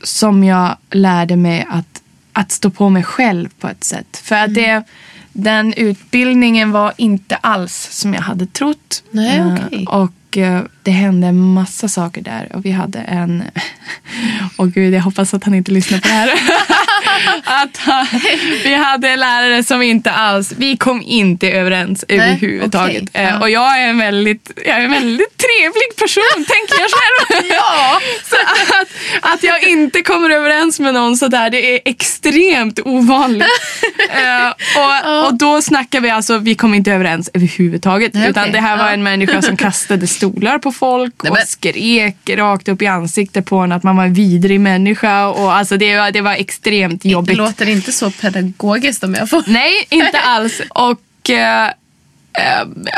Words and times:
som 0.04 0.44
jag 0.44 0.78
lärde 0.92 1.36
mig 1.36 1.68
att, 1.70 2.02
att 2.34 2.52
stå 2.52 2.70
på 2.70 2.90
mig 2.90 3.04
själv 3.04 3.50
på 3.60 3.68
ett 3.68 3.84
sätt. 3.84 4.22
För 4.24 4.36
att 4.36 4.54
det, 4.54 4.84
den 5.34 5.74
utbildningen 5.74 6.72
var 6.72 6.94
inte 6.98 7.36
alls 7.36 7.88
som 7.92 8.14
jag 8.14 8.22
hade 8.22 8.46
trott. 8.46 9.04
Nej, 9.12 9.38
Eh, 9.38 9.56
okej. 9.66 9.86
Och 9.88 10.38
eh, 10.38 10.62
det 10.84 10.92
hände 10.92 11.28
en 11.28 11.40
massa 11.54 11.88
saker 11.88 12.22
där. 12.22 12.48
Och 12.54 12.66
vi 12.66 12.72
hade 12.72 13.00
en... 13.00 13.44
Åh 14.58 14.66
gud, 14.68 14.94
jag 14.94 15.02
hoppas 15.02 15.34
att 15.34 15.44
han 15.44 15.54
inte 15.54 15.72
lyssnar 15.72 16.00
på 16.00 16.08
det 16.08 16.14
här. 16.14 16.32
att 17.64 17.78
han, 17.78 18.06
vi 18.64 18.76
hade 18.76 19.16
lärare 19.16 19.64
som 19.64 19.82
inte 19.82 20.12
alls... 20.12 20.54
Vi 20.58 20.78
kom 20.78 21.02
inte 21.02 21.52
överens 21.52 22.06
Nej, 22.10 22.18
överhuvudtaget. 22.20 23.04
Eh, 23.14 23.24
Ja. 23.24 23.40
Och 23.40 23.50
jag 23.50 23.80
är 23.82 23.88
en 23.90 23.98
väldigt, 23.98 24.52
jag 24.66 24.76
är 24.76 24.80
en 24.82 24.92
väldigt 24.92 25.38
trevlig 25.38 25.96
person, 25.98 26.46
tänker 26.46 26.82
jag 26.82 26.90
själv. 26.90 27.46
Ja. 27.54 28.00
Så 28.30 28.36
att, 28.36 29.34
att 29.34 29.44
jag 29.44 29.64
inte 29.84 30.02
kommer 30.02 30.30
överens 30.30 30.80
med 30.80 30.94
någon 30.94 31.18
sådär, 31.18 31.50
det 31.50 31.76
är 31.76 31.80
extremt 31.86 32.80
ovanligt. 32.86 33.44
Eh, 34.14 34.50
och, 34.50 35.26
och 35.28 35.34
då 35.38 35.62
snackar 35.62 36.02
vi 36.02 36.10
alltså, 36.10 36.38
vi 36.38 36.56
kom 36.56 36.74
inte 36.74 36.92
överens 36.92 37.30
överhuvudtaget. 37.34 38.14
Nej, 38.14 38.30
utan 38.30 38.52
det 38.52 38.60
här 38.60 38.78
var 38.78 38.90
en 38.92 39.04
människa 39.04 39.42
som 39.42 39.58
kastade 39.68 40.08
stolar 40.08 40.60
på 40.60 40.72
folk 40.72 41.14
Nej, 41.24 41.30
och 41.30 41.38
men- 41.38 41.48
skrek 41.48 42.16
rakt 42.30 42.68
upp 42.68 42.82
i 42.82 42.88
ansiktet 42.88 43.46
på 43.46 43.58
en 43.58 43.72
att 43.72 43.84
man 43.84 43.96
var 43.98 44.04
en 44.04 44.14
vidrig 44.14 44.60
människa. 44.60 45.28
Och 45.28 45.54
alltså 45.56 45.78
det, 45.78 45.98
var, 45.98 46.12
det 46.12 46.22
var 46.22 46.34
extremt 46.34 47.02
Det 47.02 47.10
jobbigt. 47.10 47.38
låter 47.38 47.70
inte 47.70 47.92
så 47.92 48.12
pedagogiskt 48.12 49.04
om 49.04 49.14
jag 49.14 49.30
får... 49.30 49.44
Nej, 49.48 49.74
inte 49.90 50.20
alls. 50.24 50.62
Och, 50.70 51.30
eh, 51.30 51.70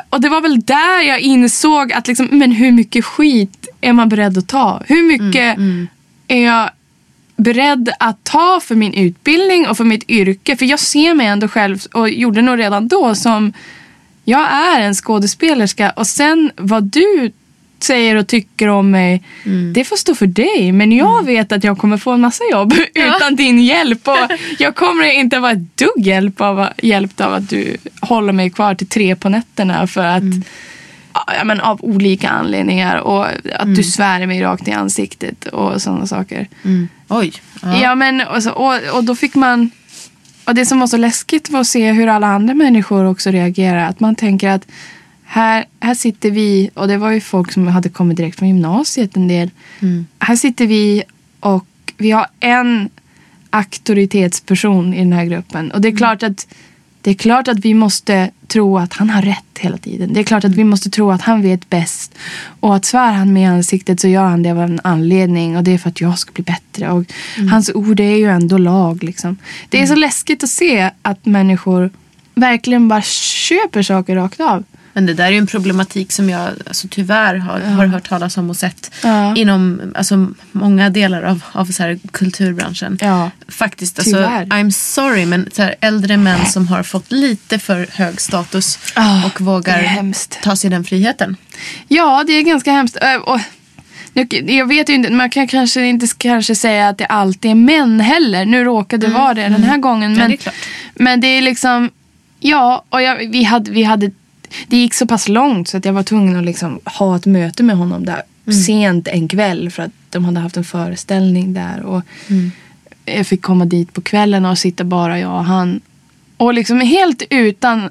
och 0.09 0.21
det 0.21 0.29
var 0.29 0.41
väl 0.41 0.61
där 0.61 1.01
jag 1.01 1.19
insåg 1.19 1.93
att 1.93 2.07
liksom, 2.07 2.27
men 2.31 2.51
hur 2.51 2.71
mycket 2.71 3.05
skit 3.05 3.67
är 3.81 3.93
man 3.93 4.09
beredd 4.09 4.37
att 4.37 4.47
ta? 4.47 4.81
Hur 4.87 5.03
mycket 5.03 5.57
är 6.27 6.45
jag 6.45 6.69
beredd 7.35 7.89
att 7.99 8.23
ta 8.23 8.59
för 8.63 8.75
min 8.75 8.93
utbildning 8.93 9.67
och 9.67 9.77
för 9.77 9.83
mitt 9.83 10.09
yrke? 10.09 10.55
För 10.55 10.65
jag 10.65 10.79
ser 10.79 11.13
mig 11.13 11.27
ändå 11.27 11.47
själv, 11.47 11.79
och 11.93 12.09
gjorde 12.09 12.41
nog 12.41 12.59
redan 12.59 12.87
då, 12.87 13.15
som 13.15 13.53
jag 14.23 14.51
är 14.51 14.81
en 14.81 14.95
skådespelerska. 14.95 15.89
Och 15.89 16.07
sen 16.07 16.51
vad 16.57 16.83
du 16.83 17.31
säger 17.79 18.15
och 18.15 18.27
tycker 18.27 18.67
om 18.67 18.91
mig, 18.91 19.23
det 19.73 19.83
får 19.83 19.95
stå 19.95 20.15
för 20.15 20.27
dig. 20.27 20.71
Men 20.71 20.91
jag 20.91 21.25
vet 21.25 21.51
att 21.51 21.63
jag 21.63 21.77
kommer 21.77 21.97
få 21.97 22.11
en 22.11 22.21
massa 22.21 22.43
jobb 22.51 22.73
utan 22.93 23.35
din 23.35 23.59
hjälp. 23.59 24.07
Och 24.07 24.31
jag 24.59 24.75
kommer 24.75 25.11
inte 25.11 25.39
vara 25.39 25.51
ett 25.51 25.77
dugg 25.77 26.07
hjälp 26.07 26.41
av, 26.41 26.67
hjälpt 26.77 27.21
av 27.21 27.33
att 27.33 27.49
du 27.49 27.77
håller 28.01 28.33
mig 28.33 28.49
kvar 28.49 28.75
till 28.75 28.87
tre 28.87 29.15
på 29.15 29.29
nätterna 29.29 29.87
för 29.87 30.05
att 30.05 30.23
ja, 31.27 31.43
men 31.43 31.59
av 31.59 31.83
olika 31.83 32.29
anledningar. 32.29 32.97
Och 32.97 33.25
att 33.59 33.75
du 33.75 33.83
svär 33.83 34.27
mig 34.27 34.41
rakt 34.41 34.67
i 34.67 34.71
ansiktet 34.71 35.45
och 35.45 35.81
sådana 35.81 36.07
saker. 36.07 36.47
Oj. 37.07 37.33
Ja, 37.81 37.95
men 37.95 38.21
och, 38.21 38.43
så, 38.43 38.51
och, 38.51 38.97
och 38.97 39.03
då 39.03 39.15
fick 39.15 39.35
man... 39.35 39.69
Och 40.45 40.55
det 40.55 40.65
som 40.65 40.79
var 40.79 40.87
så 40.87 40.97
läskigt 40.97 41.49
var 41.49 41.59
att 41.59 41.67
se 41.67 41.91
hur 41.91 42.07
alla 42.07 42.27
andra 42.27 42.53
människor 42.53 43.05
också 43.05 43.31
reagerar. 43.31 43.89
Att 43.89 43.99
man 43.99 44.15
tänker 44.15 44.49
att 44.49 44.67
här, 45.23 45.65
här 45.79 45.95
sitter 45.95 46.31
vi, 46.31 46.69
och 46.73 46.87
det 46.87 46.97
var 46.97 47.11
ju 47.11 47.21
folk 47.21 47.51
som 47.51 47.67
hade 47.67 47.89
kommit 47.89 48.17
direkt 48.17 48.39
från 48.39 48.47
gymnasiet 48.47 49.15
en 49.15 49.27
del. 49.27 49.49
Här 50.19 50.35
sitter 50.35 50.67
vi 50.67 51.03
och 51.39 51.65
vi 51.97 52.11
har 52.11 52.27
en 52.39 52.89
auktoritetsperson 53.49 54.93
i 54.93 54.99
den 54.99 55.13
här 55.13 55.25
gruppen. 55.25 55.71
Och 55.71 55.81
det 55.81 55.87
är 55.87 55.95
klart 55.95 56.23
att 56.23 56.47
det 57.05 57.11
är 57.11 57.15
klart 57.15 57.47
att 57.47 57.59
vi 57.59 57.73
måste 57.73 58.31
tro 58.47 58.77
att 58.77 58.93
han 58.93 59.09
har 59.09 59.21
rätt 59.21 59.59
hela 59.59 59.77
tiden. 59.77 60.13
Det 60.13 60.19
är 60.19 60.23
klart 60.23 60.43
att 60.43 60.55
vi 60.55 60.63
måste 60.63 60.89
tro 60.89 61.11
att 61.11 61.21
han 61.21 61.41
vet 61.41 61.69
bäst. 61.69 62.15
Och 62.59 62.75
att 62.75 62.85
svär 62.85 63.11
han 63.11 63.33
med 63.33 63.43
i 63.43 63.45
ansiktet 63.45 63.99
så 63.99 64.07
gör 64.07 64.23
han 64.23 64.43
det 64.43 64.51
av 64.51 64.59
en 64.59 64.79
anledning. 64.83 65.57
Och 65.57 65.63
det 65.63 65.73
är 65.73 65.77
för 65.77 65.89
att 65.89 66.01
jag 66.01 66.19
ska 66.19 66.31
bli 66.31 66.43
bättre. 66.43 66.91
Och 66.91 67.03
hans 67.51 67.71
ord 67.75 67.99
är 67.99 68.15
ju 68.15 68.25
ändå 68.25 68.57
lag. 68.57 69.03
Liksom. 69.03 69.37
Det 69.69 69.81
är 69.81 69.85
så 69.85 69.95
läskigt 69.95 70.43
att 70.43 70.49
se 70.49 70.91
att 71.01 71.25
människor 71.25 71.89
verkligen 72.35 72.87
bara 72.87 73.01
köper 73.01 73.83
saker 73.83 74.15
rakt 74.15 74.39
av. 74.39 74.63
Men 74.97 75.05
det 75.05 75.13
där 75.13 75.25
är 75.25 75.29
ju 75.31 75.37
en 75.37 75.47
problematik 75.47 76.11
som 76.11 76.29
jag 76.29 76.49
alltså, 76.67 76.87
tyvärr 76.91 77.35
har, 77.35 77.59
har 77.59 77.85
hört 77.85 78.09
talas 78.09 78.37
om 78.37 78.49
och 78.49 78.55
sett 78.57 78.91
Ja. 79.03 79.35
inom 79.35 79.81
alltså, 79.95 80.27
många 80.51 80.89
delar 80.89 81.23
av, 81.23 81.41
av 81.51 81.65
så 81.65 81.83
här, 81.83 81.99
kulturbranschen. 82.11 82.97
Ja. 83.01 83.31
Faktiskt, 83.47 83.99
alltså, 83.99 84.15
Tyvärr. 84.15 84.45
I'm 84.45 84.69
sorry 84.69 85.25
men 85.25 85.49
så 85.53 85.61
här, 85.61 85.75
äldre 85.81 86.17
män 86.17 86.45
som 86.45 86.67
har 86.67 86.83
fått 86.83 87.11
lite 87.11 87.59
för 87.59 87.87
hög 87.91 88.21
status 88.21 88.79
Ah, 88.95 89.25
och 89.25 89.31
det 89.37 89.43
vågar 89.43 90.13
ta 90.43 90.55
sig 90.55 90.69
den 90.69 90.83
friheten. 90.83 91.37
Ja, 91.87 92.23
det 92.27 92.33
är 92.33 92.41
ganska 92.41 92.71
hemskt. 92.71 92.97
Och, 93.25 93.39
jag 94.45 94.67
vet 94.67 94.89
ju 94.89 94.93
inte, 94.93 95.11
man 95.11 95.29
kan 95.29 95.47
kanske 95.47 95.85
inte 95.85 96.07
kanske 96.17 96.55
säga 96.55 96.89
att 96.89 96.97
det 96.97 97.05
alltid 97.05 97.51
är 97.51 97.55
män 97.55 97.99
heller. 97.99 98.45
Nu 98.45 98.63
råkade 98.63 99.07
det 99.07 99.13
vara 99.13 99.33
det 99.33 99.41
den 99.41 99.63
här 99.63 99.77
gången. 99.77 100.11
Ja, 100.13 100.17
Men, 100.19 100.29
det 100.29 100.35
är 100.35 100.37
klart. 100.37 100.55
men 100.95 101.21
det 101.21 101.27
är 101.27 101.41
liksom, 101.41 101.89
ja, 102.39 102.85
och 102.89 103.01
jag, 103.01 103.15
vi, 103.31 103.43
hade, 103.43 103.71
vi 103.71 103.83
hade 103.83 104.11
det 104.67 104.77
gick 104.77 104.93
så 104.93 105.07
pass 105.07 105.27
långt 105.29 105.67
så 105.67 105.77
att 105.77 105.85
jag 105.85 105.93
var 105.93 106.03
tvungen 106.03 106.35
att 106.35 106.45
liksom 106.45 106.79
ha 106.85 107.15
ett 107.15 107.25
möte 107.25 107.63
med 107.63 107.75
honom 107.77 108.05
där 108.05 108.21
sent 108.65 109.07
en 109.07 109.27
kväll 109.27 109.69
för 109.71 109.83
att 109.83 109.91
de 110.09 110.25
hade 110.25 110.39
haft 110.39 110.57
en 110.57 110.63
föreställning 110.63 111.53
där. 111.53 111.81
Och 111.83 112.01
Jag 113.05 113.27
fick 113.27 113.41
komma 113.41 113.65
dit 113.65 113.93
på 113.93 114.01
kvällen 114.01 114.45
och 114.45 114.57
sitta 114.57 114.83
bara 114.83 115.19
jag 115.19 115.31
och 115.37 115.45
han. 115.45 115.79
Och 116.37 116.53
liksom 116.53 116.79
helt 116.81 117.23
utan... 117.29 117.89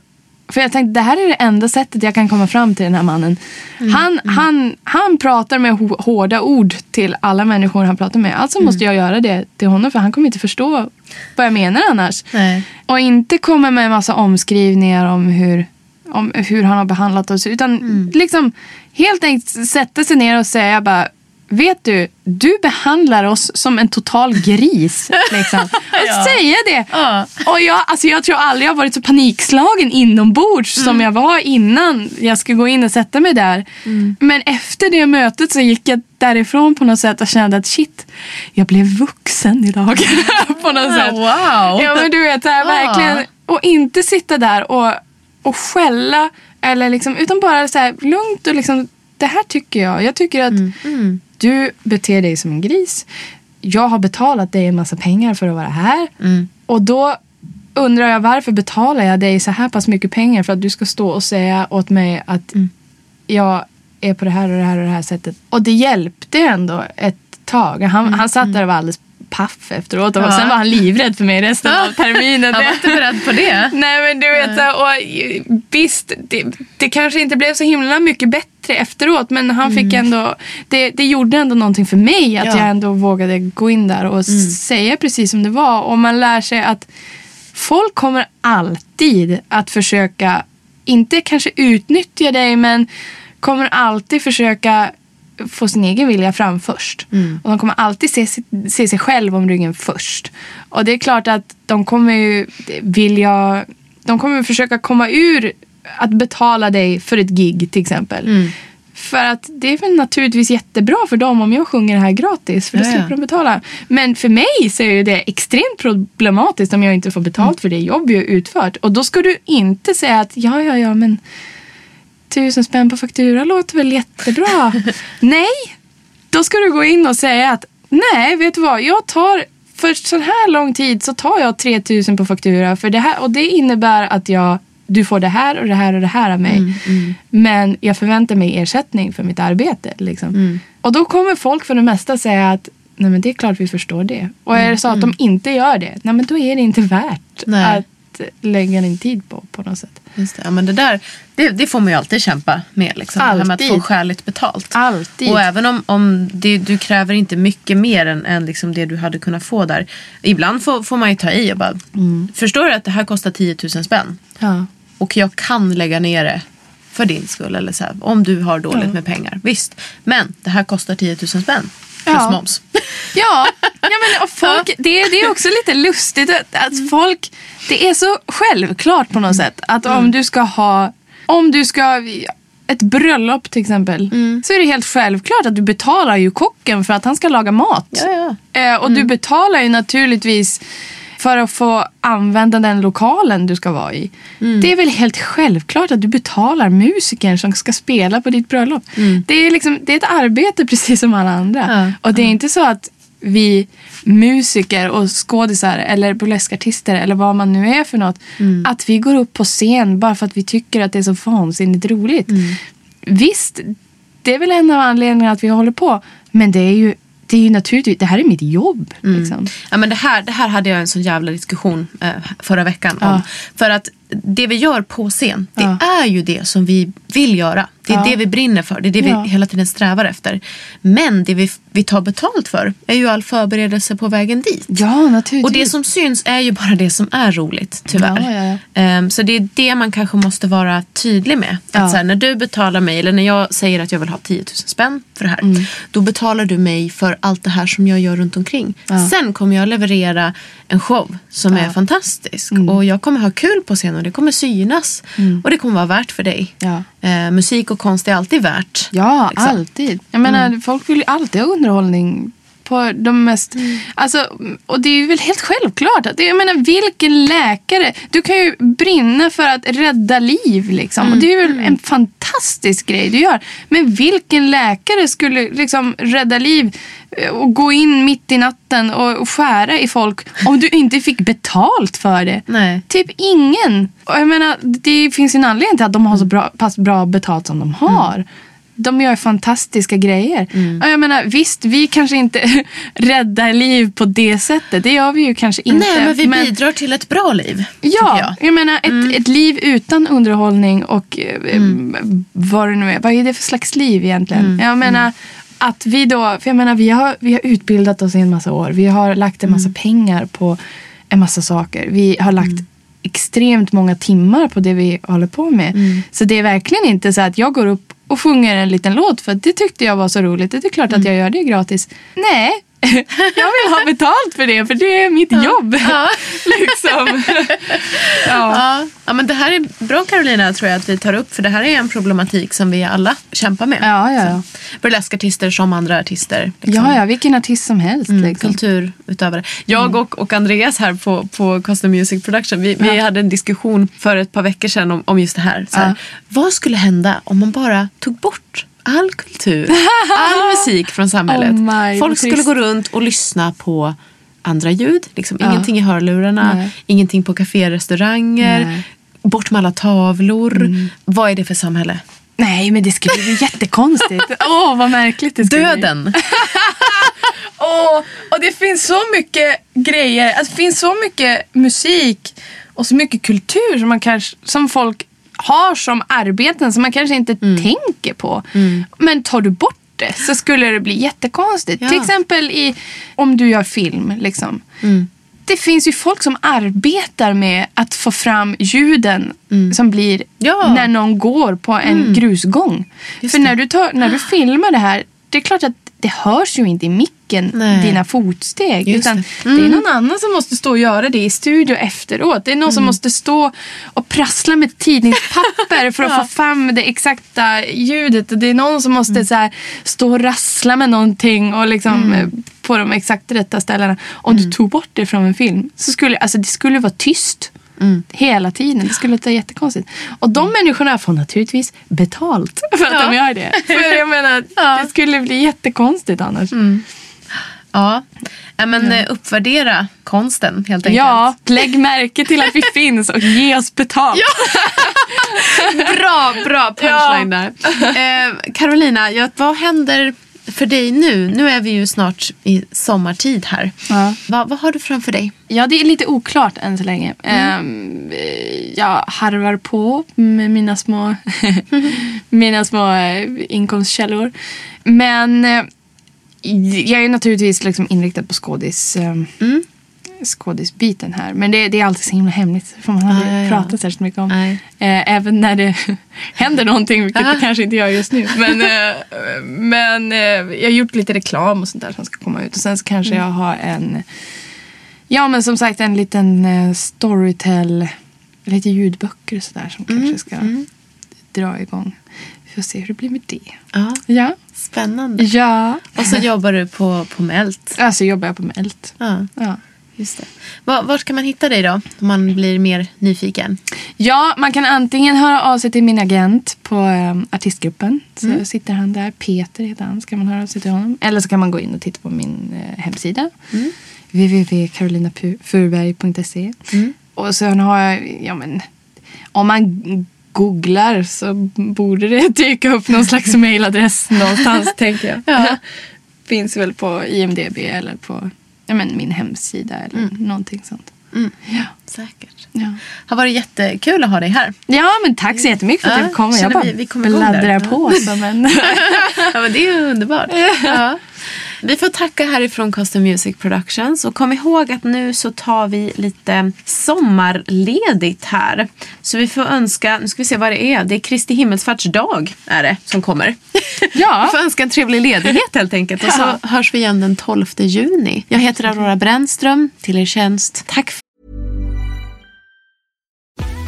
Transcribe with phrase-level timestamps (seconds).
[0.49, 2.95] För jag tänkte det här är det enda sättet jag kan komma fram till den
[2.95, 3.37] här mannen.
[3.79, 8.41] Han, Han, han pratar med hå- hårda ord till alla människor han pratar med.
[8.41, 10.91] Alltså måste jag göra det till honom för han kommer inte förstå
[11.37, 12.25] vad jag menar annars.
[12.33, 12.63] Nej.
[12.87, 15.67] Och inte komma med en massa omskrivningar om hur,
[16.11, 17.47] om hur han har behandlat oss.
[17.47, 18.53] Utan liksom
[18.93, 21.09] helt enkelt sätta sig ner och säga bara
[21.49, 25.11] Vet du, du behandlar oss som en total gris.
[25.33, 25.61] Liksom.
[25.93, 26.85] Och säga det.
[26.91, 27.27] Ja.
[27.47, 31.39] Och jag, alltså jag tror aldrig jag har varit så panikslagen inombords som jag var
[31.39, 33.65] innan jag skulle gå in och sätta mig där.
[34.21, 38.07] Men efter det mötet så gick jag därifrån på något sätt och kände att shit,
[38.53, 39.99] jag blev vuxen idag.
[40.63, 41.13] på något sätt.
[41.13, 41.81] Wow.
[41.83, 42.65] Ja men du vet, så här, Ja.
[42.67, 43.27] verkligen.
[43.47, 44.93] Och inte sitta där och,
[45.45, 46.31] och skälla.
[46.61, 50.03] Eller liksom, utan bara så här, lugnt och liksom, det här tycker jag.
[50.03, 50.53] Jag tycker att
[50.85, 51.21] Mm.
[51.39, 53.07] du beter dig som en gris.
[53.61, 56.09] Jag har betalat dig en massa pengar för att vara här.
[56.21, 56.49] Mm.
[56.67, 57.17] Och då
[57.75, 60.87] undrar jag varför betalar jag dig så här pass mycket pengar för att du ska
[60.87, 62.71] stå och säga åt mig att Mm.
[63.27, 63.65] jag
[64.01, 65.37] är på det här och det här och det här sättet.
[65.51, 67.83] Och det hjälpte ändå ett tag.
[67.83, 69.01] Han, han satt där och var alldeles
[69.37, 70.33] paff efteråt och Mm.
[70.35, 70.39] Ja.
[70.41, 72.55] sen var han livrädd för mig resten av terminen.
[72.55, 73.71] Han var inte beredd på det.
[73.73, 74.89] Nej men du vet, och
[75.71, 76.45] visst, det,
[76.77, 80.35] det kanske inte blev så himla mycket bättre efteråt men han fick ändå,
[80.69, 82.57] det, det gjorde ändå någonting för mig att Ja.
[82.59, 85.81] jag ändå vågade gå in där och säga precis som det var.
[85.83, 86.89] Och man lär sig att
[87.55, 90.45] folk kommer alltid att försöka,
[90.85, 92.87] inte kanske utnyttja dig men
[93.41, 94.91] kommer alltid försöka
[95.51, 97.07] få sin egen vilja fram först.
[97.43, 100.33] Och de kommer alltid se, sig- se sig själv om ryggen först.
[100.69, 102.47] Och det är klart att de kommer ju
[102.83, 103.65] vilja,
[104.05, 105.53] de kommer försöka komma ur
[105.99, 108.29] att betala dig för ett gig till exempel.
[108.95, 112.71] För att det är väl naturligtvis jättebra för dem om jag sjunger det här gratis.
[112.71, 113.61] För då slipper de betala.
[113.89, 117.79] Men för mig så är det extremt problematiskt om jag inte får betalt för det
[117.79, 118.77] jobb jag utfört.
[118.77, 121.19] Och då ska du inte säga att ja, ja, ja, men
[122.35, 124.73] tusen spänn på faktura låter väl jättebra.
[125.21, 125.77] nej,
[126.31, 129.95] då ska du gå in och säga att nej, vet du vad, jag tar för
[129.95, 133.47] så här lång tid så tar jag 3000 på faktura för det här och det
[133.47, 136.61] innebär att jag du får det här och det här och det här av mig.
[137.31, 139.93] Men jag förväntar mig ersättning för mitt arbete.
[139.99, 140.61] Liksom.
[140.81, 143.69] Och då kommer folk för det mesta säga att nej men det är klart vi
[143.69, 144.29] förstår det.
[144.45, 146.81] Och är det så att de inte gör det, nej men då är det inte
[146.81, 147.79] värt Nej.
[147.79, 147.85] att
[148.41, 150.01] lägga din tid på på något sätt.
[150.15, 150.43] Just det.
[150.45, 151.01] Ja, men det, där,
[151.35, 152.93] det, det får man ju alltid kämpa med.
[152.97, 153.19] Liksom.
[153.21, 153.69] Det här med att Alltid.
[153.69, 154.69] få skäligt betalt.
[154.75, 155.31] Alltid.
[155.31, 158.97] Och även om, om det, du kräver inte mycket mer än, än liksom det du
[158.97, 159.87] hade kunnat få där.
[160.23, 161.79] Ibland får, får man ju ta i och bara,
[162.35, 164.19] förstår du att det här kostar 10 000 spänn?
[164.39, 164.67] Ja.
[164.99, 166.43] Och jag kan lägga ner det
[166.91, 167.55] för din skull.
[167.55, 168.93] Eller så här, om du har dåligt Ja.
[168.93, 169.41] med pengar.
[169.43, 171.71] Visst, men det här kostar 10 000 spänn.
[172.05, 172.31] Plus Ja.
[172.31, 172.61] moms.
[173.17, 177.33] Ja, ja men och folk, det, det är också lite lustigt att, att folk,
[177.69, 180.93] det är så självklart på något sätt att om du ska ha,
[181.27, 182.03] om du ska
[182.67, 184.11] ett bröllop till exempel
[184.45, 187.53] så är det helt självklart att du betalar ju kocken för att han ska laga
[187.53, 187.89] mat.
[187.91, 188.61] Ja, ja.
[188.61, 190.61] Eh, och du betalar ju naturligtvis
[191.25, 194.11] för att få använda den lokalen du ska vara i.
[194.63, 198.83] Det är väl helt självklart att du betalar musikern som ska spela på ditt bröllop.
[199.27, 201.61] Det, är liksom, det är ett arbete precis som alla andra.
[201.69, 203.67] Ja, Och det är inte så att vi
[204.05, 208.19] musiker och skådisar eller burleskartister eller vad man nu är för något.
[208.65, 211.31] Att vi går upp på scen bara för att vi tycker att det är så
[211.31, 212.29] vansinnigt roligt.
[213.01, 213.61] Visst,
[214.23, 216.03] det är väl en av anledningarna att vi håller på.
[216.31, 216.95] Men det är ju,
[217.27, 218.95] det är ju naturligtvis, det här är mitt jobb.
[219.01, 219.47] Liksom.
[219.71, 222.99] Ja, men det, här, det här hade jag en sån jävla diskussion eh, förra veckan
[223.01, 223.09] om.
[223.09, 223.23] Ja.
[223.57, 225.79] För att det vi gör på scen, det Ja.
[226.03, 227.69] är ju det som vi vill göra.
[227.87, 228.05] Det är Ja.
[228.05, 228.81] det vi brinner för.
[228.81, 229.23] Det är det Ja.
[229.23, 230.41] vi hela tiden strävar efter.
[230.81, 234.65] Men det vi, vi tar betalt för är ju all förberedelse på vägen dit.
[234.69, 235.45] Ja, naturligtvis.
[235.45, 238.59] Och det som syns är ju bara det som är roligt, tyvärr.
[238.75, 241.57] Ehm, så det är det man kanske måste vara tydlig med.
[241.73, 244.19] Att så här, när du betalar mig, eller när jag säger att jag vill ha
[244.23, 245.41] 10 000 spänn för det här.
[245.43, 245.63] Mm.
[245.91, 248.75] Då betalar du mig för allt det här som jag gör runt omkring.
[249.11, 250.35] Sen kommer jag leverera
[250.69, 252.53] en show som är fantastisk.
[252.53, 252.69] Mm.
[252.69, 255.03] Och jag kommer ha kul på scen och det kommer synas.
[255.45, 256.55] Och det kommer vara värt för dig.
[256.59, 256.83] Ja.
[257.09, 258.89] Eh, musik och konst är alltid värt.
[258.93, 259.49] Ja, liksom.
[259.49, 260.01] alltid.
[260.11, 262.33] Jag menar, folk vill ju alltid ha underhållning
[262.65, 263.55] på de mest...
[263.95, 264.27] Alltså,
[264.67, 266.07] och det är väl helt självklart.
[266.07, 267.93] Att, jag menar, vilken läkare...
[268.11, 270.71] Du kan ju brinna för att rädda liv.
[270.71, 271.13] Liksom.
[271.13, 273.41] Och det är väl en fantastisk grej du gör.
[273.69, 276.77] Men vilken läkare skulle liksom rädda liv
[277.11, 281.21] eh, och gå in mitt i natten och skära i folk om du inte fick
[281.21, 282.43] betalt för det?
[282.47, 282.83] Nej.
[282.89, 283.93] Typ ingen.
[284.05, 286.79] Och jag menar, det finns ju en anledning till att de har så bra, pass
[286.79, 288.25] bra betalt som de har.
[288.75, 290.47] De gör fantastiska grejer.
[290.83, 292.65] Och jag menar, visst, vi kanske inte
[292.95, 294.83] räddar liv på det sättet.
[294.83, 295.79] Det gör vi ju kanske inte.
[295.79, 297.65] Nej, men vi bidrar till ett bra liv.
[297.81, 298.49] Ja, jag.
[298.49, 298.55] jag.
[298.55, 301.63] menar ett, ett liv utan underhållning och eh,
[302.33, 303.01] vad det nu är.
[303.01, 304.59] Vad är det för slags liv egentligen?
[304.63, 305.13] Jag menar
[305.59, 308.53] att vi då, för jag menar vi har, vi har utbildat oss i en massa
[308.53, 308.71] år.
[308.71, 310.57] Vi har lagt en massa pengar på
[311.09, 311.89] en massa saker.
[311.91, 312.63] Vi har lagt
[313.03, 315.75] extremt många timmar på det vi håller på med.
[316.11, 319.21] Så det är verkligen inte så att jag går upp och sjunger en liten låt
[319.21, 320.51] för det tyckte jag var så roligt.
[320.51, 321.89] Det är klart att jag gör det gratis.
[322.15, 322.53] Nej,
[323.37, 325.73] jag vill ha betalt för det för det är mitt jobb.
[326.61, 327.23] liksom.
[328.27, 328.55] ja.
[328.55, 328.87] Ja.
[329.05, 331.49] ja, men det här är bra Carolina tror jag att vi tar upp för det
[331.49, 333.79] här är en problematik som vi alla kämpar med.
[333.83, 334.43] Ja, ja, ja.
[334.81, 336.53] Burleskartister som andra artister.
[336.61, 336.85] liksom.
[336.85, 338.11] Ja, ja, vilken artist som helst.
[338.11, 338.51] Mm, liksom.
[338.51, 339.43] kulturutövare.
[339.65, 343.89] Jag och, och Andreas här på, på Custom Music Production, vi, vi hade en diskussion
[343.99, 345.67] för ett par veckor sedan om, om just det här.
[345.71, 345.95] Så här Ja.
[346.29, 349.71] Vad skulle hända om man bara tog bort all kultur,
[350.19, 351.51] all musik från samhället?
[351.51, 353.95] Oh Folk skulle gå runt och lyssna på
[354.43, 355.51] andra ljud, liksom Ja.
[355.51, 356.71] ingenting i hörlurarna, Nej.
[356.87, 358.83] ingenting på kafé restauranger, Nej.
[359.23, 360.69] bort med alla tavlor.
[361.05, 361.99] Vad är det för samhälle?
[362.37, 364.25] Nej, men det skulle bli jättekonstigt.
[364.49, 365.81] Åh, vad märkligt det skulle bli.
[365.83, 366.13] Döden!
[367.59, 367.99] Åh,
[368.31, 370.33] och det finns så mycket grejer.
[370.33, 372.35] Alltså, det finns så mycket musik
[372.75, 375.07] och så mycket kultur som, man kanske, som folk
[375.37, 378.43] har som arbeten som man kanske inte tänker på.
[378.99, 381.83] Men tar du bort det så skulle det bli jättekonstigt.
[381.83, 381.89] Ja.
[381.89, 382.75] Till exempel i,
[383.15, 384.13] om du gör film.
[384.21, 384.61] Liksom.
[385.45, 389.33] Det finns ju folk som arbetar med att få fram ljuden
[389.75, 390.73] som blir Ja.
[390.77, 392.85] när någon går på en grusgång.
[393.31, 395.03] För när du, tar, när du filmar det här,
[395.35, 397.83] det är klart att det hörs ju inte i micken, Nej.
[397.83, 398.89] dina fotsteg.
[398.89, 399.51] Just utan det.
[399.51, 399.65] det.
[399.65, 402.45] är någon annan som måste stå och göra det i studio efteråt.
[402.45, 403.51] Det är någon som måste stå
[403.85, 408.33] och prassla med tidningspapper för att få fram det exakta ljudet.
[408.33, 409.55] Och det är någon som måste så här,
[409.85, 412.29] stå och rassla med någonting och liksom, eh,
[412.63, 413.97] på de exakt rätta ställena.
[414.13, 417.51] Om du tog bort det från en film så skulle alltså, det skulle vara tyst.
[418.13, 418.89] Hela tiden.
[418.89, 419.89] Det skulle låta jättekonstigt.
[420.19, 423.03] Och de människorna får naturligtvis betalt för att Ja.
[423.07, 423.53] de gör det.
[423.67, 424.45] För jag menar,
[424.83, 426.51] det skulle bli jättekonstigt annars.
[427.73, 428.03] Ja,
[428.57, 430.97] ja men eh, uppvärdera konsten helt enkelt.
[430.99, 434.21] Ja, lägg märke till att vi finns och ge oss betalt.
[435.97, 437.53] Bra, bra punchline där.
[438.29, 440.15] Eh, Carolina, ja, vad händer
[440.47, 441.29] för dig nu?
[441.29, 443.73] Nu är vi ju snart i sommartid här.
[443.89, 444.15] Ja.
[444.29, 445.33] Va, vad har du framför dig?
[445.49, 447.15] Ja, det är lite oklart än så länge.
[447.23, 451.15] Ehm, eh, jag harvar på med mina små,
[452.29, 454.33] mina små eh, inkomstkällor.
[454.85, 455.65] Men eh,
[456.85, 459.15] jag är naturligtvis liksom inriktad på skådis, eh,
[460.25, 461.35] skådisbiten här.
[461.35, 462.77] Men det, det är alltid så himla hemligt.
[462.81, 463.49] Får man aldrig Ah, ja.
[463.49, 464.31] prata särskilt mycket om.
[464.31, 464.57] Eh,
[465.13, 465.77] även när det
[466.35, 467.35] händer någonting, vilket Ah.
[467.35, 468.29] det kanske inte gör just nu.
[468.39, 468.97] Men, eh,
[469.45, 472.55] men eh, jag har gjort lite reklam och sånt där som ska komma ut.
[472.57, 474.03] Och sen så kanske jag har en
[475.09, 477.89] Ja men som sagt en liten eh, storytell,
[478.45, 480.37] lite ljudböcker och sådär som kanske ska
[481.33, 481.97] dra igång.
[482.45, 483.39] Vi får se hur det blir med det.
[483.73, 484.35] Ja, Ja.
[484.55, 485.23] spännande.
[485.25, 485.79] Ja.
[485.97, 487.75] Och så jobbar du på, på Melt.
[487.79, 488.95] Alltså jobbar jag på Melt.
[488.99, 489.57] Ja, Ja.
[489.97, 490.25] Just det.
[490.65, 491.73] Va, vart kan man hitta dig då?
[491.73, 493.59] Om man blir mer nyfiken.
[493.97, 498.01] ja, man kan antingen höra av sig till min agent på eh, artistgruppen.
[498.17, 500.99] Så sitter han där, Peter heter han, ska man höra av sig till honom.
[501.01, 503.31] Eller så kan man gå in och titta på min eh, hemsida.
[504.11, 506.53] www.carolinafurberg.se
[507.15, 508.61] Och sen har jag, ja men,
[509.33, 509.83] om man
[510.33, 515.23] googlar så borde det dyka upp någon slags mailadress någonstans tänker jag.
[515.27, 515.57] Ja.
[516.27, 518.31] Finns väl på IMDB eller på
[518.67, 520.91] ja, men, min hemsida eller någonting sånt.
[521.47, 521.63] Ja.
[521.87, 522.49] Säkert.
[522.53, 522.73] Ja.
[523.07, 524.55] Har varit jättekul att ha dig här.
[524.67, 526.31] ja, men tack så jättemycket för att Ja, jag kom.
[526.33, 526.87] Jag bara vi- vi
[527.61, 528.43] på som en...
[529.35, 530.31] Ja, men det är ju underbart.
[530.65, 530.99] Ja.
[531.67, 535.93] Vi får tacka härifrån Custom Music Productions och kom ihåg att nu så tar vi
[535.97, 538.69] lite sommarledigt här.
[539.03, 542.35] Så vi får önska, nu ska vi se vad det är, det är Kristi himmelsfärdsdag
[542.47, 543.35] är det som kommer.
[543.93, 544.23] Ja.
[544.33, 546.49] Vi får önska en trevlig ledighet helt enkelt och så Ja.
[546.49, 548.25] hörs vi igen den 12 juni.
[548.29, 550.65] Jag heter Aurora Brännström, till er tjänst.
[550.67, 551.04] Tack för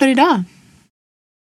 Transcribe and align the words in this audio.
För 0.00 0.08
idag. 0.08 0.42